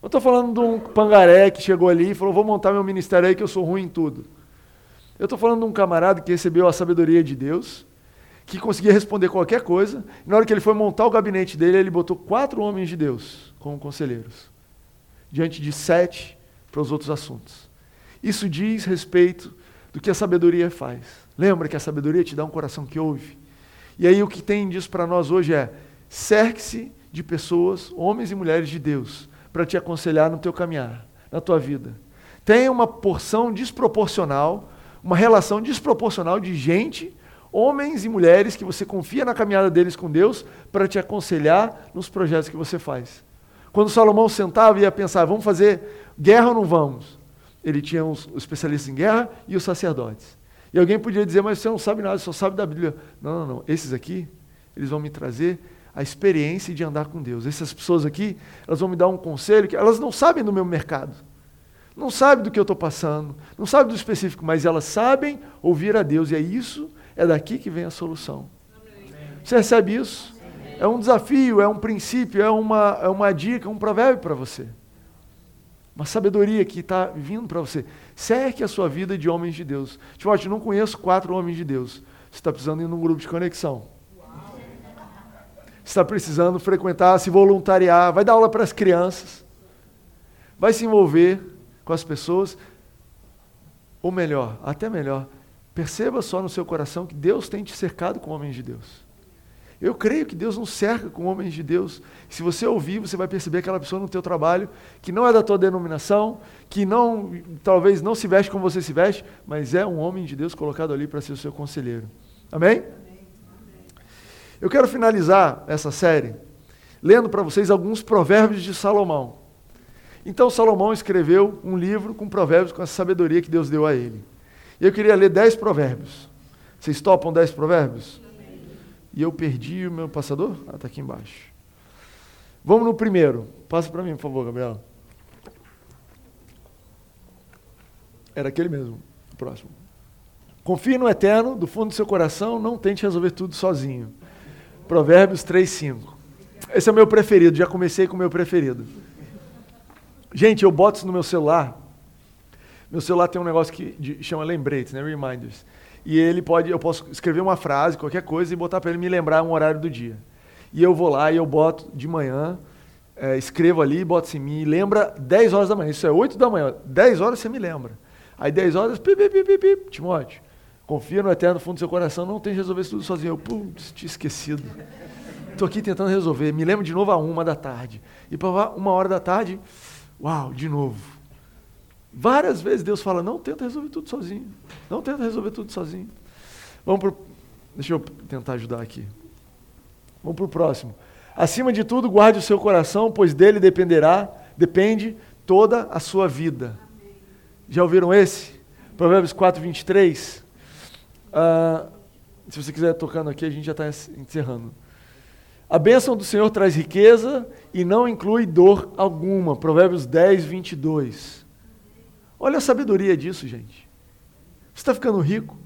Eu 0.00 0.06
estou 0.06 0.18
falando 0.18 0.54
de 0.54 0.60
um 0.60 0.80
pangaré 0.80 1.50
que 1.50 1.60
chegou 1.60 1.90
ali 1.90 2.12
e 2.12 2.14
falou: 2.14 2.32
vou 2.32 2.42
montar 2.42 2.72
meu 2.72 2.82
ministério 2.82 3.28
aí 3.28 3.34
que 3.34 3.42
eu 3.42 3.48
sou 3.48 3.62
ruim 3.62 3.82
em 3.82 3.88
tudo. 3.88 4.24
Eu 5.18 5.24
estou 5.24 5.38
falando 5.38 5.60
de 5.60 5.66
um 5.66 5.72
camarada 5.72 6.22
que 6.22 6.32
recebeu 6.32 6.66
a 6.66 6.72
sabedoria 6.72 7.22
de 7.22 7.36
Deus, 7.36 7.84
que 8.46 8.58
conseguia 8.58 8.94
responder 8.94 9.28
qualquer 9.28 9.60
coisa. 9.60 10.02
E 10.26 10.30
na 10.30 10.36
hora 10.36 10.46
que 10.46 10.54
ele 10.54 10.60
foi 10.62 10.72
montar 10.72 11.04
o 11.04 11.10
gabinete 11.10 11.54
dele, 11.54 11.76
ele 11.76 11.90
botou 11.90 12.16
quatro 12.16 12.62
homens 12.62 12.88
de 12.88 12.96
Deus 12.96 13.52
como 13.58 13.78
conselheiros, 13.78 14.50
diante 15.30 15.60
de 15.60 15.70
sete 15.70 16.38
para 16.72 16.80
os 16.80 16.90
outros 16.90 17.10
assuntos. 17.10 17.68
Isso 18.22 18.48
diz 18.48 18.86
respeito 18.86 19.52
do 19.92 20.00
que 20.00 20.08
a 20.08 20.14
sabedoria 20.14 20.70
faz. 20.70 21.00
Lembra 21.36 21.68
que 21.68 21.76
a 21.76 21.80
sabedoria 21.80 22.24
te 22.24 22.34
dá 22.34 22.42
um 22.42 22.50
coração 22.50 22.86
que 22.86 22.98
ouve. 22.98 23.43
E 23.98 24.06
aí 24.06 24.22
o 24.22 24.28
que 24.28 24.42
tem 24.42 24.68
disso 24.68 24.90
para 24.90 25.06
nós 25.06 25.30
hoje 25.30 25.54
é: 25.54 25.72
cerque-se 26.08 26.92
de 27.12 27.22
pessoas, 27.22 27.92
homens 27.96 28.30
e 28.30 28.34
mulheres 28.34 28.68
de 28.68 28.78
Deus, 28.78 29.28
para 29.52 29.64
te 29.64 29.76
aconselhar 29.76 30.30
no 30.30 30.38
teu 30.38 30.52
caminhar, 30.52 31.06
na 31.30 31.40
tua 31.40 31.58
vida. 31.58 31.94
Tenha 32.44 32.70
uma 32.70 32.86
porção 32.86 33.52
desproporcional 33.52 34.68
uma 35.04 35.14
relação 35.14 35.60
desproporcional 35.60 36.40
de 36.40 36.54
gente, 36.56 37.14
homens 37.52 38.06
e 38.06 38.08
mulheres 38.08 38.56
que 38.56 38.64
você 38.64 38.86
confia 38.86 39.22
na 39.22 39.34
caminhada 39.34 39.70
deles 39.70 39.94
com 39.94 40.10
Deus 40.10 40.46
para 40.72 40.88
te 40.88 40.98
aconselhar 40.98 41.90
nos 41.92 42.08
projetos 42.08 42.48
que 42.48 42.56
você 42.56 42.78
faz. 42.78 43.22
Quando 43.70 43.90
Salomão 43.90 44.28
sentava 44.30 44.78
e 44.78 44.82
ia 44.82 44.90
pensar, 44.90 45.26
vamos 45.26 45.44
fazer 45.44 46.08
guerra 46.18 46.48
ou 46.48 46.54
não 46.54 46.64
vamos? 46.64 47.18
Ele 47.62 47.82
tinha 47.82 48.02
os, 48.02 48.28
especialistas 48.34 48.88
em 48.88 48.94
guerra 48.94 49.28
e 49.46 49.56
os 49.56 49.62
sacerdotes. 49.62 50.38
E 50.74 50.78
alguém 50.78 50.98
podia 50.98 51.24
dizer, 51.24 51.40
mas 51.40 51.58
você 51.58 51.68
não 51.70 51.78
sabe 51.78 52.02
nada, 52.02 52.18
só 52.18 52.32
sabe 52.32 52.54
da 52.54 52.66
Bíblia. 52.66 52.94
Não, 53.22 53.38
não, 53.38 53.46
não. 53.46 53.64
Esses 53.66 53.94
aqui, 53.94 54.28
eles 54.76 54.90
vão 54.90 55.00
me 55.00 55.08
trazer 55.08 55.58
a 55.94 56.02
experiência 56.02 56.74
de 56.74 56.84
andar 56.84 57.06
com 57.06 57.22
Deus. 57.22 57.46
Essas 57.46 57.72
pessoas 57.72 58.04
aqui, 58.04 58.36
elas 58.66 58.80
vão 58.80 58.90
me 58.90 58.96
dar 58.96 59.08
um 59.08 59.16
conselho 59.16 59.66
que 59.66 59.76
elas 59.76 59.98
não 59.98 60.12
sabem 60.12 60.44
do 60.44 60.52
meu 60.52 60.66
mercado 60.66 61.14
não 61.96 62.10
sabe 62.10 62.42
do 62.42 62.50
que 62.50 62.58
eu 62.58 62.62
estou 62.62 62.76
passando, 62.76 63.36
não 63.56 63.66
sabe 63.66 63.90
do 63.90 63.94
específico, 63.94 64.44
mas 64.44 64.64
elas 64.64 64.84
sabem 64.84 65.38
ouvir 65.62 65.96
a 65.96 66.02
Deus, 66.02 66.30
e 66.30 66.34
é 66.34 66.40
isso, 66.40 66.90
é 67.14 67.26
daqui 67.26 67.58
que 67.58 67.70
vem 67.70 67.84
a 67.84 67.90
solução. 67.90 68.50
Você 69.42 69.56
recebe 69.56 69.94
isso? 69.94 70.34
É 70.78 70.86
um 70.88 70.98
desafio, 70.98 71.60
é 71.60 71.68
um 71.68 71.78
princípio, 71.78 72.42
é 72.42 72.50
uma, 72.50 72.98
é 73.00 73.08
uma 73.08 73.32
dica, 73.32 73.68
um 73.68 73.78
provérbio 73.78 74.20
para 74.20 74.34
você. 74.34 74.66
Uma 75.94 76.04
sabedoria 76.04 76.64
que 76.64 76.80
está 76.80 77.06
vindo 77.06 77.46
para 77.46 77.60
você. 77.60 77.84
Cerque 78.16 78.64
a 78.64 78.68
sua 78.68 78.88
vida 78.88 79.16
de 79.16 79.28
homens 79.28 79.54
de 79.54 79.64
Deus. 79.64 79.98
Timóteo, 80.18 80.50
não 80.50 80.58
conheço 80.58 80.98
quatro 80.98 81.34
homens 81.34 81.56
de 81.56 81.64
Deus. 81.64 82.02
Você 82.30 82.38
está 82.38 82.50
precisando 82.50 82.82
ir 82.82 82.88
num 82.88 83.00
grupo 83.00 83.20
de 83.20 83.28
conexão. 83.28 83.86
Você 85.84 85.90
está 85.90 86.04
precisando 86.04 86.58
frequentar, 86.58 87.18
se 87.20 87.28
voluntariar, 87.28 88.12
vai 88.12 88.24
dar 88.24 88.32
aula 88.32 88.48
para 88.48 88.64
as 88.64 88.72
crianças, 88.72 89.44
vai 90.58 90.72
se 90.72 90.86
envolver 90.86 91.40
com 91.84 91.92
as 91.92 92.02
pessoas. 92.02 92.56
Ou 94.00 94.10
melhor, 94.10 94.58
até 94.64 94.88
melhor, 94.88 95.28
perceba 95.74 96.22
só 96.22 96.40
no 96.40 96.48
seu 96.48 96.64
coração 96.64 97.06
que 97.06 97.14
Deus 97.14 97.50
tem 97.50 97.62
te 97.62 97.76
cercado 97.76 98.18
com 98.18 98.30
homens 98.30 98.54
de 98.54 98.62
Deus. 98.62 99.03
Eu 99.80 99.94
creio 99.94 100.24
que 100.24 100.34
Deus 100.34 100.56
nos 100.56 100.70
cerca 100.70 101.10
com 101.10 101.24
homens 101.24 101.52
de 101.52 101.62
Deus. 101.62 102.00
Se 102.28 102.42
você 102.42 102.66
ouvir, 102.66 103.00
você 103.00 103.16
vai 103.16 103.28
perceber 103.28 103.58
aquela 103.58 103.78
pessoa 103.80 104.00
no 104.00 104.08
teu 104.08 104.22
trabalho 104.22 104.68
que 105.02 105.12
não 105.12 105.26
é 105.26 105.32
da 105.32 105.42
tua 105.42 105.58
denominação, 105.58 106.40
que 106.70 106.86
não 106.86 107.32
talvez 107.62 108.00
não 108.00 108.14
se 108.14 108.26
veste 108.26 108.50
como 108.50 108.62
você 108.62 108.80
se 108.80 108.92
veste, 108.92 109.24
mas 109.46 109.74
é 109.74 109.84
um 109.84 109.98
homem 109.98 110.24
de 110.24 110.36
Deus 110.36 110.54
colocado 110.54 110.92
ali 110.92 111.06
para 111.06 111.20
ser 111.20 111.32
o 111.32 111.36
seu 111.36 111.52
conselheiro. 111.52 112.08
Amém? 112.50 112.82
Eu 114.60 114.70
quero 114.70 114.88
finalizar 114.88 115.64
essa 115.66 115.90
série 115.90 116.34
lendo 117.02 117.28
para 117.28 117.42
vocês 117.42 117.70
alguns 117.70 118.02
provérbios 118.02 118.62
de 118.62 118.74
Salomão. 118.74 119.36
Então 120.24 120.48
Salomão 120.48 120.90
escreveu 120.90 121.60
um 121.62 121.76
livro 121.76 122.14
com 122.14 122.26
provérbios, 122.26 122.72
com 122.72 122.80
a 122.80 122.86
sabedoria 122.86 123.42
que 123.42 123.50
Deus 123.50 123.68
deu 123.68 123.84
a 123.84 123.94
ele. 123.94 124.24
E 124.80 124.86
eu 124.86 124.92
queria 124.92 125.14
ler 125.14 125.28
dez 125.28 125.54
provérbios. 125.54 126.30
Vocês 126.80 127.00
topam 127.02 127.30
dez 127.30 127.50
provérbios? 127.50 128.23
E 129.14 129.22
eu 129.22 129.32
perdi 129.32 129.86
o 129.86 129.92
meu 129.92 130.08
passador? 130.08 130.56
Ah, 130.66 130.74
está 130.74 130.88
aqui 130.88 131.00
embaixo. 131.00 131.52
Vamos 132.64 132.84
no 132.84 132.94
primeiro. 132.94 133.46
Passa 133.68 133.88
para 133.88 134.02
mim, 134.02 134.16
por 134.16 134.22
favor, 134.22 134.44
Gabriel. 134.46 134.82
Era 138.34 138.48
aquele 138.48 138.68
mesmo. 138.68 139.00
O 139.32 139.36
próximo. 139.36 139.70
Confie 140.64 140.98
no 140.98 141.08
eterno, 141.08 141.54
do 141.54 141.66
fundo 141.66 141.88
do 141.88 141.94
seu 141.94 142.06
coração, 142.06 142.58
não 142.58 142.76
tente 142.76 143.02
resolver 143.02 143.30
tudo 143.30 143.54
sozinho. 143.54 144.12
Provérbios 144.88 145.42
3, 145.42 145.68
5. 145.68 146.18
Esse 146.74 146.88
é 146.88 146.92
o 146.92 146.94
meu 146.94 147.06
preferido, 147.06 147.56
já 147.56 147.66
comecei 147.66 148.08
com 148.08 148.14
o 148.14 148.18
meu 148.18 148.30
preferido. 148.30 148.84
Gente, 150.32 150.64
eu 150.64 150.72
boto 150.72 150.98
isso 150.98 151.06
no 151.06 151.12
meu 151.12 151.22
celular. 151.22 151.80
Meu 152.90 153.00
celular 153.00 153.28
tem 153.28 153.40
um 153.40 153.44
negócio 153.44 153.72
que 153.72 154.18
chama 154.22 154.42
lembretes, 154.42 154.92
né? 154.92 155.02
Reminders. 155.02 155.64
E 156.04 156.18
ele 156.18 156.42
pode, 156.42 156.70
eu 156.70 156.78
posso 156.78 157.06
escrever 157.10 157.40
uma 157.40 157.56
frase, 157.56 157.96
qualquer 157.96 158.22
coisa, 158.22 158.52
e 158.52 158.56
botar 158.56 158.80
para 158.80 158.90
ele 158.90 158.98
me 158.98 159.08
lembrar 159.08 159.42
um 159.42 159.52
horário 159.52 159.80
do 159.80 159.88
dia. 159.88 160.18
E 160.72 160.82
eu 160.82 160.94
vou 160.94 161.08
lá 161.08 161.32
e 161.32 161.36
eu 161.36 161.46
boto 161.46 161.90
de 161.94 162.06
manhã, 162.06 162.58
é, 163.16 163.38
escrevo 163.38 163.80
ali, 163.80 164.04
boto 164.04 164.28
assim, 164.28 164.38
me 164.38 164.64
lembra 164.64 165.14
10 165.18 165.52
horas 165.52 165.68
da 165.68 165.76
manhã. 165.76 165.90
Isso 165.90 166.06
é 166.06 166.10
8 166.10 166.36
da 166.36 166.50
manhã. 166.50 166.74
10 166.84 167.20
horas 167.20 167.38
você 167.38 167.48
me 167.48 167.58
lembra. 167.58 167.98
Aí 168.36 168.52
10 168.52 168.74
horas, 168.74 168.98
pi, 168.98 169.16
pi, 169.16 169.28
pi, 169.28 169.44
pi, 169.44 169.58
pi, 169.58 169.76
Timóteo, 169.90 170.42
confia 170.86 171.22
no 171.22 171.30
eterno 171.30 171.60
fundo 171.60 171.76
do 171.76 171.78
seu 171.78 171.88
coração, 171.88 172.26
não 172.26 172.40
tem 172.40 172.52
que 172.52 172.58
resolver 172.58 172.82
isso 172.82 172.90
tudo 172.90 173.02
sozinho. 173.02 173.32
Eu, 173.32 173.38
putz, 173.38 173.92
tinha 173.92 174.06
esquecido. 174.06 174.62
Estou 175.52 175.66
aqui 175.66 175.80
tentando 175.80 176.10
resolver. 176.10 176.52
Me 176.52 176.64
lembro 176.64 176.84
de 176.84 176.92
novo 176.92 177.12
a 177.12 177.16
uma 177.16 177.44
da 177.44 177.54
tarde. 177.54 178.02
E 178.30 178.36
para 178.36 178.70
uma 178.70 178.90
hora 178.90 179.08
da 179.08 179.20
tarde, 179.20 179.60
Uau, 180.20 180.52
de 180.52 180.68
novo. 180.68 181.13
Várias 182.16 182.60
vezes 182.60 182.82
Deus 182.82 183.02
fala: 183.02 183.22
não 183.22 183.38
tenta 183.38 183.64
resolver 183.64 183.88
tudo 183.88 184.08
sozinho. 184.08 184.46
Não 184.88 185.02
tenta 185.02 185.22
resolver 185.22 185.50
tudo 185.50 185.72
sozinho. 185.72 186.08
Vamos 186.86 187.00
para. 187.00 187.12
Deixa 187.74 187.92
eu 187.92 187.98
tentar 187.98 188.52
ajudar 188.52 188.80
aqui. 188.80 189.04
Vamos 190.22 190.36
para 190.36 190.44
o 190.44 190.48
próximo. 190.48 190.94
Acima 191.36 191.72
de 191.72 191.82
tudo, 191.82 192.08
guarde 192.08 192.38
o 192.38 192.42
seu 192.42 192.58
coração, 192.58 193.10
pois 193.10 193.34
dele 193.34 193.58
dependerá, 193.58 194.30
depende 194.56 195.16
toda 195.44 195.88
a 195.90 195.98
sua 195.98 196.28
vida. 196.28 196.78
Já 197.68 197.82
ouviram 197.82 198.14
esse? 198.14 198.52
Provérbios 198.96 199.32
4, 199.32 199.60
23. 199.60 200.44
Uh, 201.28 201.88
se 202.48 202.62
você 202.62 202.72
quiser 202.72 202.94
tocando 202.94 203.30
aqui, 203.30 203.44
a 203.44 203.50
gente 203.50 203.64
já 203.64 203.72
está 203.72 203.88
encerrando. 204.16 204.72
A 205.68 205.78
bênção 205.78 206.16
do 206.16 206.22
Senhor 206.22 206.48
traz 206.50 206.76
riqueza 206.76 207.48
e 207.72 207.84
não 207.84 208.06
inclui 208.06 208.46
dor 208.46 208.92
alguma. 208.96 209.56
Provérbios 209.56 210.06
10, 210.06 210.44
22. 210.44 211.43
Olha 212.44 212.58
a 212.58 212.60
sabedoria 212.60 213.16
disso, 213.16 213.48
gente. 213.48 213.88
Você 214.74 214.82
está 214.82 214.92
ficando 214.92 215.18
rico? 215.18 215.56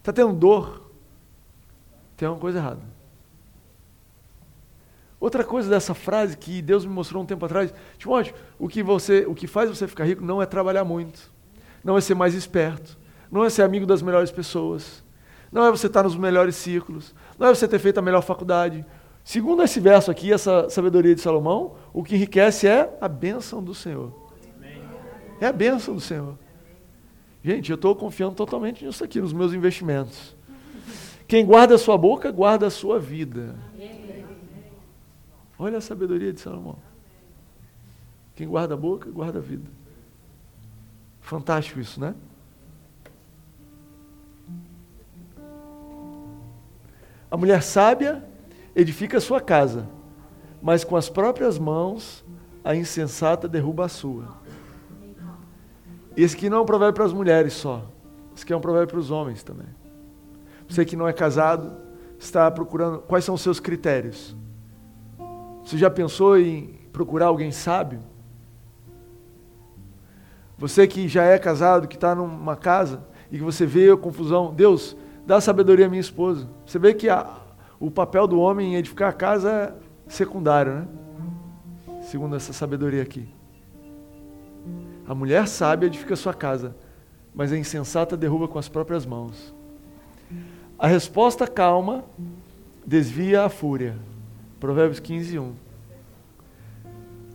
Está 0.00 0.12
tendo 0.12 0.34
dor? 0.34 0.90
Tem 2.14 2.28
uma 2.28 2.36
coisa 2.36 2.58
errada. 2.58 2.82
Outra 5.18 5.42
coisa 5.42 5.70
dessa 5.70 5.94
frase 5.94 6.36
que 6.36 6.60
Deus 6.60 6.84
me 6.84 6.92
mostrou 6.92 7.22
um 7.22 7.26
tempo 7.26 7.46
atrás, 7.46 7.72
Timóteo, 7.96 8.34
o 8.58 8.68
que, 8.68 8.82
você, 8.82 9.24
o 9.26 9.34
que 9.34 9.46
faz 9.46 9.70
você 9.70 9.88
ficar 9.88 10.04
rico 10.04 10.22
não 10.22 10.42
é 10.42 10.44
trabalhar 10.44 10.84
muito, 10.84 11.32
não 11.82 11.96
é 11.96 12.02
ser 12.02 12.14
mais 12.14 12.34
esperto, 12.34 12.98
não 13.30 13.42
é 13.42 13.48
ser 13.48 13.62
amigo 13.62 13.86
das 13.86 14.02
melhores 14.02 14.30
pessoas, 14.30 15.02
não 15.50 15.64
é 15.64 15.70
você 15.70 15.86
estar 15.86 16.02
nos 16.02 16.16
melhores 16.16 16.54
círculos, 16.54 17.14
não 17.38 17.46
é 17.46 17.54
você 17.54 17.66
ter 17.66 17.78
feito 17.78 17.96
a 17.96 18.02
melhor 18.02 18.20
faculdade, 18.20 18.84
Segundo 19.24 19.62
esse 19.62 19.80
verso 19.80 20.10
aqui, 20.10 20.30
essa 20.30 20.68
sabedoria 20.68 21.14
de 21.14 21.20
Salomão, 21.22 21.76
o 21.94 22.04
que 22.04 22.14
enriquece 22.14 22.68
é 22.68 22.94
a 23.00 23.08
bênção 23.08 23.64
do 23.64 23.74
Senhor. 23.74 24.23
É 25.40 25.46
a 25.46 25.52
bênção 25.52 25.94
do 25.94 26.00
Senhor. 26.00 26.38
Gente, 27.42 27.70
eu 27.70 27.74
estou 27.74 27.94
confiando 27.94 28.34
totalmente 28.34 28.84
nisso 28.84 29.04
aqui, 29.04 29.20
nos 29.20 29.32
meus 29.32 29.52
investimentos. 29.52 30.34
Quem 31.28 31.44
guarda 31.44 31.74
a 31.74 31.78
sua 31.78 31.98
boca, 31.98 32.30
guarda 32.30 32.66
a 32.66 32.70
sua 32.70 32.98
vida. 32.98 33.54
Olha 35.58 35.78
a 35.78 35.80
sabedoria 35.80 36.32
de 36.32 36.40
Salomão. 36.40 36.78
Quem 38.34 38.48
guarda 38.48 38.74
a 38.74 38.76
boca, 38.76 39.10
guarda 39.10 39.38
a 39.38 39.42
vida. 39.42 39.70
Fantástico 41.20 41.80
isso, 41.80 42.00
né? 42.00 42.14
A 47.30 47.36
mulher 47.36 47.62
sábia 47.62 48.24
edifica 48.76 49.18
a 49.18 49.20
sua 49.20 49.40
casa, 49.40 49.88
mas 50.62 50.84
com 50.84 50.96
as 50.96 51.08
próprias 51.08 51.58
mãos 51.58 52.24
a 52.62 52.74
insensata 52.74 53.48
derruba 53.48 53.86
a 53.86 53.88
sua. 53.88 54.43
Esse 56.16 56.36
aqui 56.36 56.48
não 56.48 56.58
é 56.58 56.60
um 56.60 56.66
provérbio 56.66 56.94
para 56.94 57.04
as 57.04 57.12
mulheres 57.12 57.52
só. 57.54 57.82
Esse 58.34 58.44
aqui 58.44 58.52
é 58.52 58.56
um 58.56 58.60
provérbio 58.60 58.88
para 58.88 58.98
os 58.98 59.10
homens 59.10 59.42
também. 59.42 59.66
Você 60.68 60.84
que 60.84 60.96
não 60.96 61.08
é 61.08 61.12
casado, 61.12 61.72
está 62.18 62.50
procurando. 62.50 62.98
Quais 63.00 63.24
são 63.24 63.34
os 63.34 63.40
seus 63.40 63.60
critérios? 63.60 64.36
Você 65.64 65.76
já 65.76 65.90
pensou 65.90 66.38
em 66.38 66.78
procurar 66.92 67.26
alguém 67.26 67.50
sábio? 67.50 68.00
Você 70.56 70.86
que 70.86 71.08
já 71.08 71.24
é 71.24 71.38
casado, 71.38 71.88
que 71.88 71.96
está 71.96 72.14
numa 72.14 72.56
casa 72.56 73.04
e 73.30 73.38
que 73.38 73.42
você 73.42 73.66
vê 73.66 73.90
a 73.90 73.96
confusão, 73.96 74.54
Deus, 74.54 74.96
dá 75.26 75.40
sabedoria 75.40 75.86
à 75.86 75.88
minha 75.88 76.00
esposa. 76.00 76.48
Você 76.64 76.78
vê 76.78 76.94
que 76.94 77.08
a, 77.08 77.28
o 77.80 77.90
papel 77.90 78.26
do 78.26 78.38
homem 78.38 78.74
em 78.74 78.76
edificar 78.76 79.10
a 79.10 79.12
casa 79.12 79.50
é 79.50 79.74
secundário, 80.06 80.74
né? 80.74 80.88
Segundo 82.02 82.36
essa 82.36 82.52
sabedoria 82.52 83.02
aqui. 83.02 83.33
A 85.06 85.14
mulher 85.14 85.46
sábia 85.46 85.86
edifica 85.86 86.16
sua 86.16 86.32
casa, 86.32 86.74
mas 87.34 87.52
a 87.52 87.58
insensata 87.58 88.16
derruba 88.16 88.48
com 88.48 88.58
as 88.58 88.68
próprias 88.68 89.04
mãos. 89.04 89.54
A 90.78 90.86
resposta 90.86 91.46
calma 91.46 92.04
desvia 92.86 93.42
a 93.42 93.48
fúria. 93.48 93.96
Provérbios 94.58 95.00
15, 95.00 95.38
1. 95.38 95.52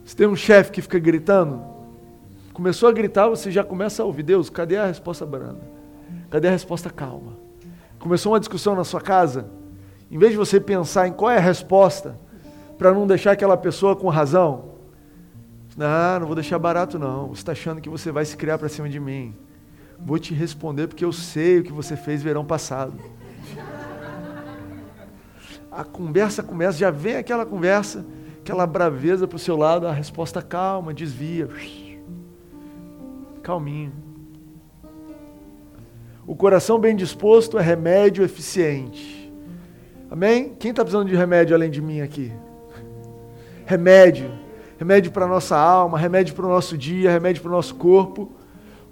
Se 0.03 0.15
tem 0.15 0.25
um 0.25 0.36
chefe 0.36 0.71
que 0.71 0.82
fica 0.82 0.97
gritando, 0.97 1.62
começou 2.53 2.89
a 2.89 2.91
gritar, 2.91 3.27
você 3.27 3.51
já 3.51 3.63
começa 3.63 4.01
a 4.01 4.05
ouvir, 4.05 4.23
Deus, 4.23 4.49
cadê 4.49 4.75
a 4.77 4.88
resposta 4.88 5.25
branda? 5.25 5.62
Cadê 6.32 6.47
a 6.47 6.51
resposta 6.51 6.89
calma? 6.89 7.38
Começou 7.99 8.32
uma 8.32 8.39
discussão 8.39 8.75
na 8.75 8.84
sua 8.84 9.01
casa, 9.01 9.45
em 10.10 10.17
vez 10.17 10.32
de 10.32 10.38
você 10.38 10.60
pensar 10.60 11.08
em 11.08 11.13
qual 11.13 11.29
é 11.29 11.38
a 11.38 11.41
resposta, 11.41 12.15
para 12.77 12.91
não 12.91 13.05
deixar 13.05 13.34
aquela 13.34 13.55
pessoa 13.55 13.95
com 13.95 14.08
razão, 14.10 14.78
não, 15.79 16.19
não 16.19 16.27
vou 16.27 16.35
deixar 16.35 16.59
barato 16.59 16.99
não, 16.99 17.29
você 17.29 17.39
está 17.39 17.53
achando 17.53 17.79
que 17.79 17.87
você 17.87 18.11
vai 18.11 18.25
se 18.25 18.35
criar 18.35 18.57
para 18.57 18.67
cima 18.67 18.89
de 18.89 18.99
mim. 18.99 19.33
Vou 19.97 20.19
te 20.19 20.33
responder 20.33 20.87
porque 20.87 21.05
eu 21.05 21.13
sei 21.13 21.59
o 21.59 21.63
que 21.63 21.71
você 21.71 21.95
fez 21.95 22.21
verão 22.21 22.43
passado. 22.43 22.99
A 25.71 25.85
conversa 25.85 26.43
começa, 26.43 26.77
já 26.77 26.91
vem 26.91 27.15
aquela 27.15 27.45
conversa, 27.45 28.05
aquela 28.41 28.67
braveza 28.67 29.25
para 29.25 29.37
o 29.37 29.39
seu 29.39 29.55
lado, 29.55 29.87
a 29.87 29.93
resposta 29.93 30.41
calma, 30.41 30.93
desvia. 30.93 31.47
Calminho. 33.41 33.93
O 36.27 36.35
coração 36.35 36.77
bem 36.77 36.93
disposto 36.93 37.57
é 37.57 37.61
remédio 37.61 38.21
eficiente. 38.25 39.31
Amém? 40.11 40.55
Quem 40.59 40.71
está 40.71 40.83
precisando 40.83 41.07
de 41.07 41.15
remédio 41.15 41.55
além 41.55 41.71
de 41.71 41.81
mim 41.81 42.01
aqui? 42.01 42.33
Remédio. 43.65 44.48
Remédio 44.79 45.11
para 45.11 45.25
a 45.25 45.27
nossa 45.27 45.55
alma, 45.55 45.99
remédio 45.99 46.33
para 46.33 46.47
o 46.47 46.49
nosso 46.49 46.75
dia, 46.75 47.11
remédio 47.11 47.43
para 47.43 47.49
o 47.49 47.55
nosso 47.55 47.75
corpo 47.75 48.31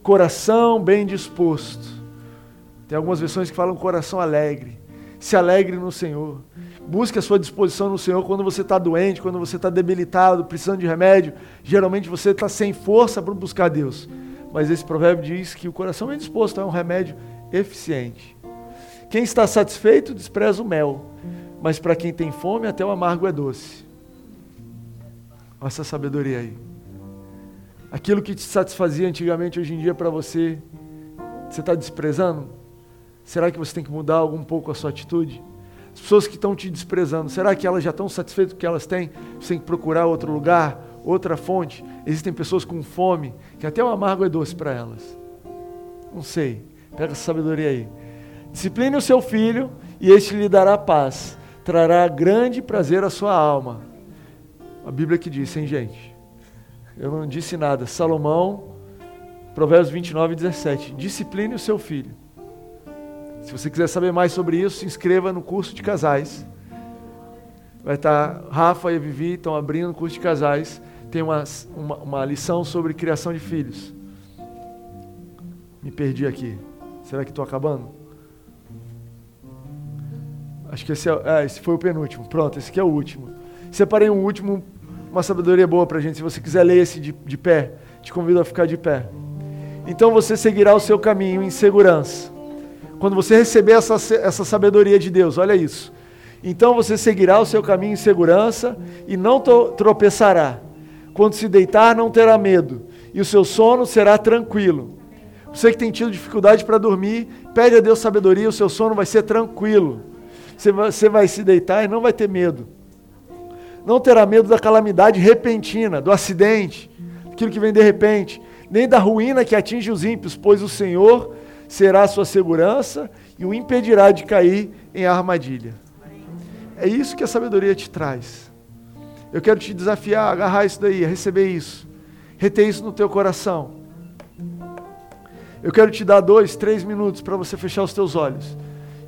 coração 0.08 0.82
bem 0.82 1.06
disposto. 1.06 1.86
Tem 2.88 2.95
algumas 2.95 3.19
versões 3.19 3.50
que 3.50 3.56
falam 3.58 3.76
coração 3.76 4.21
alegre. 4.21 4.80
Se 5.19 5.36
alegre 5.36 5.76
no 5.76 5.91
Senhor. 5.91 6.39
Busque 6.88 7.19
a 7.19 7.21
sua 7.21 7.38
disposição 7.38 7.89
no 7.89 7.97
Senhor 7.97 8.23
quando 8.26 8.41
você 8.41 8.62
está 8.62 8.78
doente, 8.78 9.21
quando 9.21 9.38
você 9.38 9.58
está 9.58 9.69
debilitado, 9.69 10.45
precisando 10.45 10.80
de 10.80 10.88
remédio. 10.88 11.34
Geralmente 11.62 12.08
você 12.08 12.30
está 12.30 12.47
sem 12.47 12.71
força 12.71 13.21
para 13.21 13.34
buscar 13.34 13.69
Deus. 13.69 14.08
Mas 14.54 14.71
esse 14.71 14.86
provérbio 14.86 15.26
diz 15.26 15.54
que 15.54 15.67
o 15.67 15.73
coração 15.73 16.08
bem 16.08 16.17
disposto 16.17 16.62
é 16.62 16.63
um 16.63 16.69
remédio 16.69 17.17
eficiente. 17.52 18.38
Quem 19.10 19.23
está 19.23 19.45
satisfeito 19.45 20.13
despreza 20.13 20.63
o 20.63 20.65
mel, 20.65 21.04
mas 21.62 21.80
para 21.80 21.97
quem 21.97 22.13
tem 22.13 22.32
fome 22.32 22.65
até 22.65 22.86
o 22.86 22.91
amargo 22.91 23.28
é 23.28 23.32
doce. 23.34 23.87
Olha 25.60 25.67
essa 25.67 25.84
sabedoria 25.84 26.39
aí. 26.39 26.58
Aquilo 27.91 28.22
que 28.22 28.36
te 28.36 28.41
satisfazia 28.41 29.08
antigamente, 29.08 29.60
hoje 29.60 29.74
em 29.74 29.80
dia, 29.80 29.93
para 29.93 30.10
você, 30.10 30.62
você 31.50 31.62
está 31.62 31.74
desprezando? 31.74 32.50
Será 33.24 33.50
que 33.50 33.58
você 33.58 33.74
tem 33.74 33.84
que 33.84 33.91
mudar 33.91 34.15
algum 34.15 34.43
pouco 34.43 34.72
a 34.72 34.76
sua 34.76 34.89
atitude? 34.89 35.43
As 35.93 36.02
pessoas 36.02 36.28
que 36.28 36.36
estão 36.36 36.56
te 36.56 36.70
desprezando, 36.70 37.30
será 37.30 37.56
que 37.56 37.65
elas 37.65 37.84
já 37.84 37.89
estão 37.89 38.08
satisfeitas 38.08 38.54
com 38.54 38.58
o 38.58 38.60
que 38.60 38.65
elas 38.65 38.86
têm? 38.86 39.10
Você 39.39 39.50
tem 39.50 39.60
que 39.60 39.65
procurar 39.65 40.06
outro 40.06 40.32
lugar, 40.32 40.80
outra 41.04 41.36
fonte? 41.36 41.84
Existem 42.06 42.32
pessoas 42.32 42.63
com 42.63 42.84
fome, 42.84 43.34
que 43.58 43.65
até 43.65 43.84
o 43.84 43.88
amargo 43.88 44.24
é 44.24 44.30
doce 44.30 44.56
para 44.56 44.72
elas. 44.72 45.17
Não 46.13 46.22
sei. 46.22 46.63
Pega 46.96 47.13
essa 47.13 47.24
sabedoria 47.24 47.70
aí. 47.70 47.88
Discipline 48.52 48.96
o 48.96 49.02
seu 49.02 49.22
filho 49.22 49.72
e 50.00 50.12
este 50.12 50.36
lhe 50.36 50.48
dará 50.48 50.78
paz. 50.78 51.38
Trará 51.63 52.08
grande 52.08 52.62
prazer 52.62 53.04
à 53.04 53.10
sua 53.10 53.34
alma. 53.34 53.87
A 54.88 54.91
Bíblia 54.91 55.17
que 55.17 55.30
diz, 55.30 55.54
hein, 55.58 55.67
gente? 55.67 56.15
Eu 56.97 57.12
não 57.12 57.28
disse 57.28 57.58
nada. 57.58 57.86
Salomão, 57.86 58.78
Provérbios 59.54 59.89
29, 59.89 60.34
17. 60.34 60.93
Discipline 60.93 61.54
o 61.54 61.60
seu 61.60 61.78
filho. 61.78 62.15
Se 63.41 63.52
você 63.52 63.69
quiser 63.69 63.88
saber 63.88 64.13
mais 64.13 64.32
sobre 64.32 64.56
isso, 64.56 64.78
se 64.78 64.86
inscreva 64.86 65.34
no 65.34 65.41
curso 65.41 65.76
de 65.76 65.84
casais. 65.84 66.47
Vai 67.84 67.95
estar, 67.95 68.45
Rafa 68.50 68.89
e 68.93 68.95
a 68.95 69.00
Vivi 69.00 69.34
estão 69.34 69.58
abrindo 69.58 69.89
o 69.89 69.93
curso 69.93 70.13
de 70.13 70.21
casais. 70.21 70.82
Tem 71.12 71.21
uma, 71.21 71.43
uma, 71.76 71.95
uma 71.97 72.23
lição 72.23 72.63
sobre 72.63 72.93
criação 72.93 73.34
de 73.34 73.39
filhos. 73.39 73.93
Me 75.84 75.91
perdi 75.91 76.26
aqui. 76.26 76.58
Será 77.04 77.26
que 77.26 77.32
estou 77.32 77.43
acabando? 77.43 77.89
Acho 80.71 80.86
que 80.86 80.93
esse, 80.93 81.10
é, 81.10 81.21
é, 81.26 81.45
esse 81.45 81.60
foi 81.60 81.73
o 81.76 81.78
penúltimo. 81.78 82.26
Pronto, 82.30 82.58
esse 82.58 82.69
aqui 82.69 82.80
é 82.80 82.84
o 82.84 82.88
último. 82.88 83.36
Separei 83.69 84.10
um 84.10 84.23
último 84.23 84.63
uma 85.12 85.24
sabedoria 85.24 85.65
boa 85.65 85.86
para 85.86 85.98
a 85.98 86.02
gente. 86.02 86.17
Se 86.17 86.24
você 86.24 86.39
quiser 86.39 86.63
ler 86.63 86.78
esse 86.78 87.00
de, 87.00 87.12
de 87.12 87.38
pé, 87.38 87.74
te 88.02 88.12
convido 88.12 88.39
a 88.39 88.46
ficar 88.46 88.65
de 88.65 88.78
pé. 88.78 89.08
Então 89.86 90.12
você 90.12 90.36
seguirá 90.36 90.76
o 90.76 90.80
seu 90.80 91.00
caminho 91.00 91.41
em 91.41 91.50
segurança. 91.50 92.32
Quando 93.00 93.15
você 93.15 93.38
receber 93.38 93.74
essa, 93.74 93.96
essa 94.15 94.43
sabedoria 94.43 95.00
de 95.00 95.10
Deus, 95.10 95.38
olha 95.38 95.56
isso. 95.56 95.93
Então 96.43 96.76
você 96.76 96.98
seguirá 96.98 97.39
o 97.39 97.46
seu 97.46 97.63
caminho 97.63 97.93
em 97.93 97.98
segurança 97.98 98.78
e 99.08 99.15
não 99.15 99.39
tropeçará. 99.39 100.60
Quando 101.13 101.34
se 101.34 101.48
deitar, 101.48 101.96
não 101.96 102.12
terá 102.12 102.38
medo, 102.38 102.84
e 103.12 103.20
o 103.20 103.26
seu 103.26 103.43
sono 103.43 103.86
será 103.88 104.17
tranquilo. 104.20 104.98
Você 105.52 105.72
que 105.72 105.78
tem 105.78 105.89
tido 105.89 106.12
dificuldade 106.12 106.63
para 106.63 106.78
dormir, 106.78 107.28
pede 107.56 107.76
a 107.76 107.80
Deus 107.80 107.98
sabedoria, 107.98 108.48
o 108.48 108.52
seu 108.52 108.70
sono 108.70 108.93
vai 108.93 109.06
ser 109.06 109.24
tranquilo. 109.24 110.02
Você 110.56 110.72
vai, 110.72 110.91
você 110.91 111.10
vai 111.10 111.28
se 111.28 111.43
deitar 111.43 111.84
e 111.84 111.88
não 111.88 112.02
vai 112.02 112.13
ter 112.13 112.30
medo 112.30 112.77
não 113.88 114.02
terá 114.02 114.26
medo 114.26 114.50
da 114.50 114.60
calamidade 114.60 115.17
repentina, 115.17 116.02
do 116.02 116.12
acidente, 116.12 116.91
aquilo 117.32 117.50
que 117.50 117.58
vem 117.58 117.71
de 117.71 117.82
repente, 117.82 118.41
nem 118.69 118.86
da 118.86 119.00
ruína 119.00 119.45
que 119.45 119.56
atinge 119.56 119.89
os 119.89 120.04
ímpios, 120.04 120.36
pois 120.36 120.62
o 120.62 120.67
Senhor 120.67 121.34
será 121.69 122.02
a 122.02 122.08
sua 122.10 122.26
segurança 122.26 123.10
e 123.39 123.45
o 123.45 123.54
impedirá 123.54 124.12
de 124.12 124.26
cair 124.26 124.71
em 124.93 125.06
armadilha. 125.06 125.73
É 126.76 126.86
isso 126.86 127.15
que 127.15 127.23
a 127.23 127.28
sabedoria 127.28 127.73
te 127.73 127.89
traz. 127.89 128.52
Eu 129.32 129.39
quero 129.39 129.58
te 129.58 129.73
desafiar 129.73 130.26
a 130.28 130.32
agarrar 130.32 130.65
isso 130.65 130.82
daí, 130.82 131.06
a 131.06 131.08
receber 131.08 131.47
isso, 131.47 131.88
reter 132.38 132.67
isso 132.67 132.84
no 132.84 132.91
teu 132.91 133.08
coração. 133.08 133.76
Eu 135.63 135.71
quero 135.71 135.91
te 135.91 136.04
dar 136.04 136.19
dois, 136.19 136.58
três 136.58 136.84
minutos 136.84 137.21
para 137.21 137.38
você 137.38 137.56
fechar 137.56 137.84
os 137.84 137.93
teus 137.93 138.17
olhos 138.17 138.58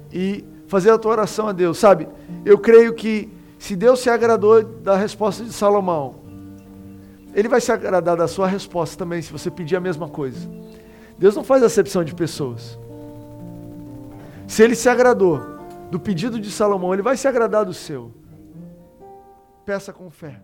e 0.10 0.46
fazer 0.68 0.90
a 0.90 0.98
tua 0.98 1.12
oração 1.12 1.50
a 1.50 1.52
Deus. 1.52 1.78
Sabe, 1.78 2.08
eu 2.46 2.58
creio 2.58 2.94
que 2.94 3.38
se 3.60 3.76
Deus 3.76 4.00
se 4.00 4.10
agradou 4.10 4.64
da 4.64 4.96
resposta 4.96 5.44
de 5.44 5.52
Salomão, 5.52 6.16
Ele 7.36 7.50
vai 7.50 7.60
se 7.60 7.72
agradar 7.72 8.16
da 8.16 8.28
sua 8.28 8.48
resposta 8.48 8.98
também, 8.98 9.22
se 9.22 9.32
você 9.32 9.52
pedir 9.52 9.76
a 9.76 9.82
mesma 9.82 10.08
coisa. 10.08 10.50
Deus 11.18 11.36
não 11.36 11.44
faz 11.44 11.62
acepção 11.62 12.04
de 12.04 12.16
pessoas. 12.16 12.80
Se 14.48 14.64
Ele 14.64 14.76
se 14.76 14.88
agradou 14.88 15.42
do 15.92 16.00
pedido 16.00 16.40
de 16.40 16.50
Salomão, 16.50 16.94
Ele 16.94 17.04
vai 17.04 17.18
se 17.18 17.28
agradar 17.28 17.66
do 17.66 17.74
seu. 17.74 18.12
Peça 19.66 19.92
com 19.92 20.10
fé. 20.10 20.42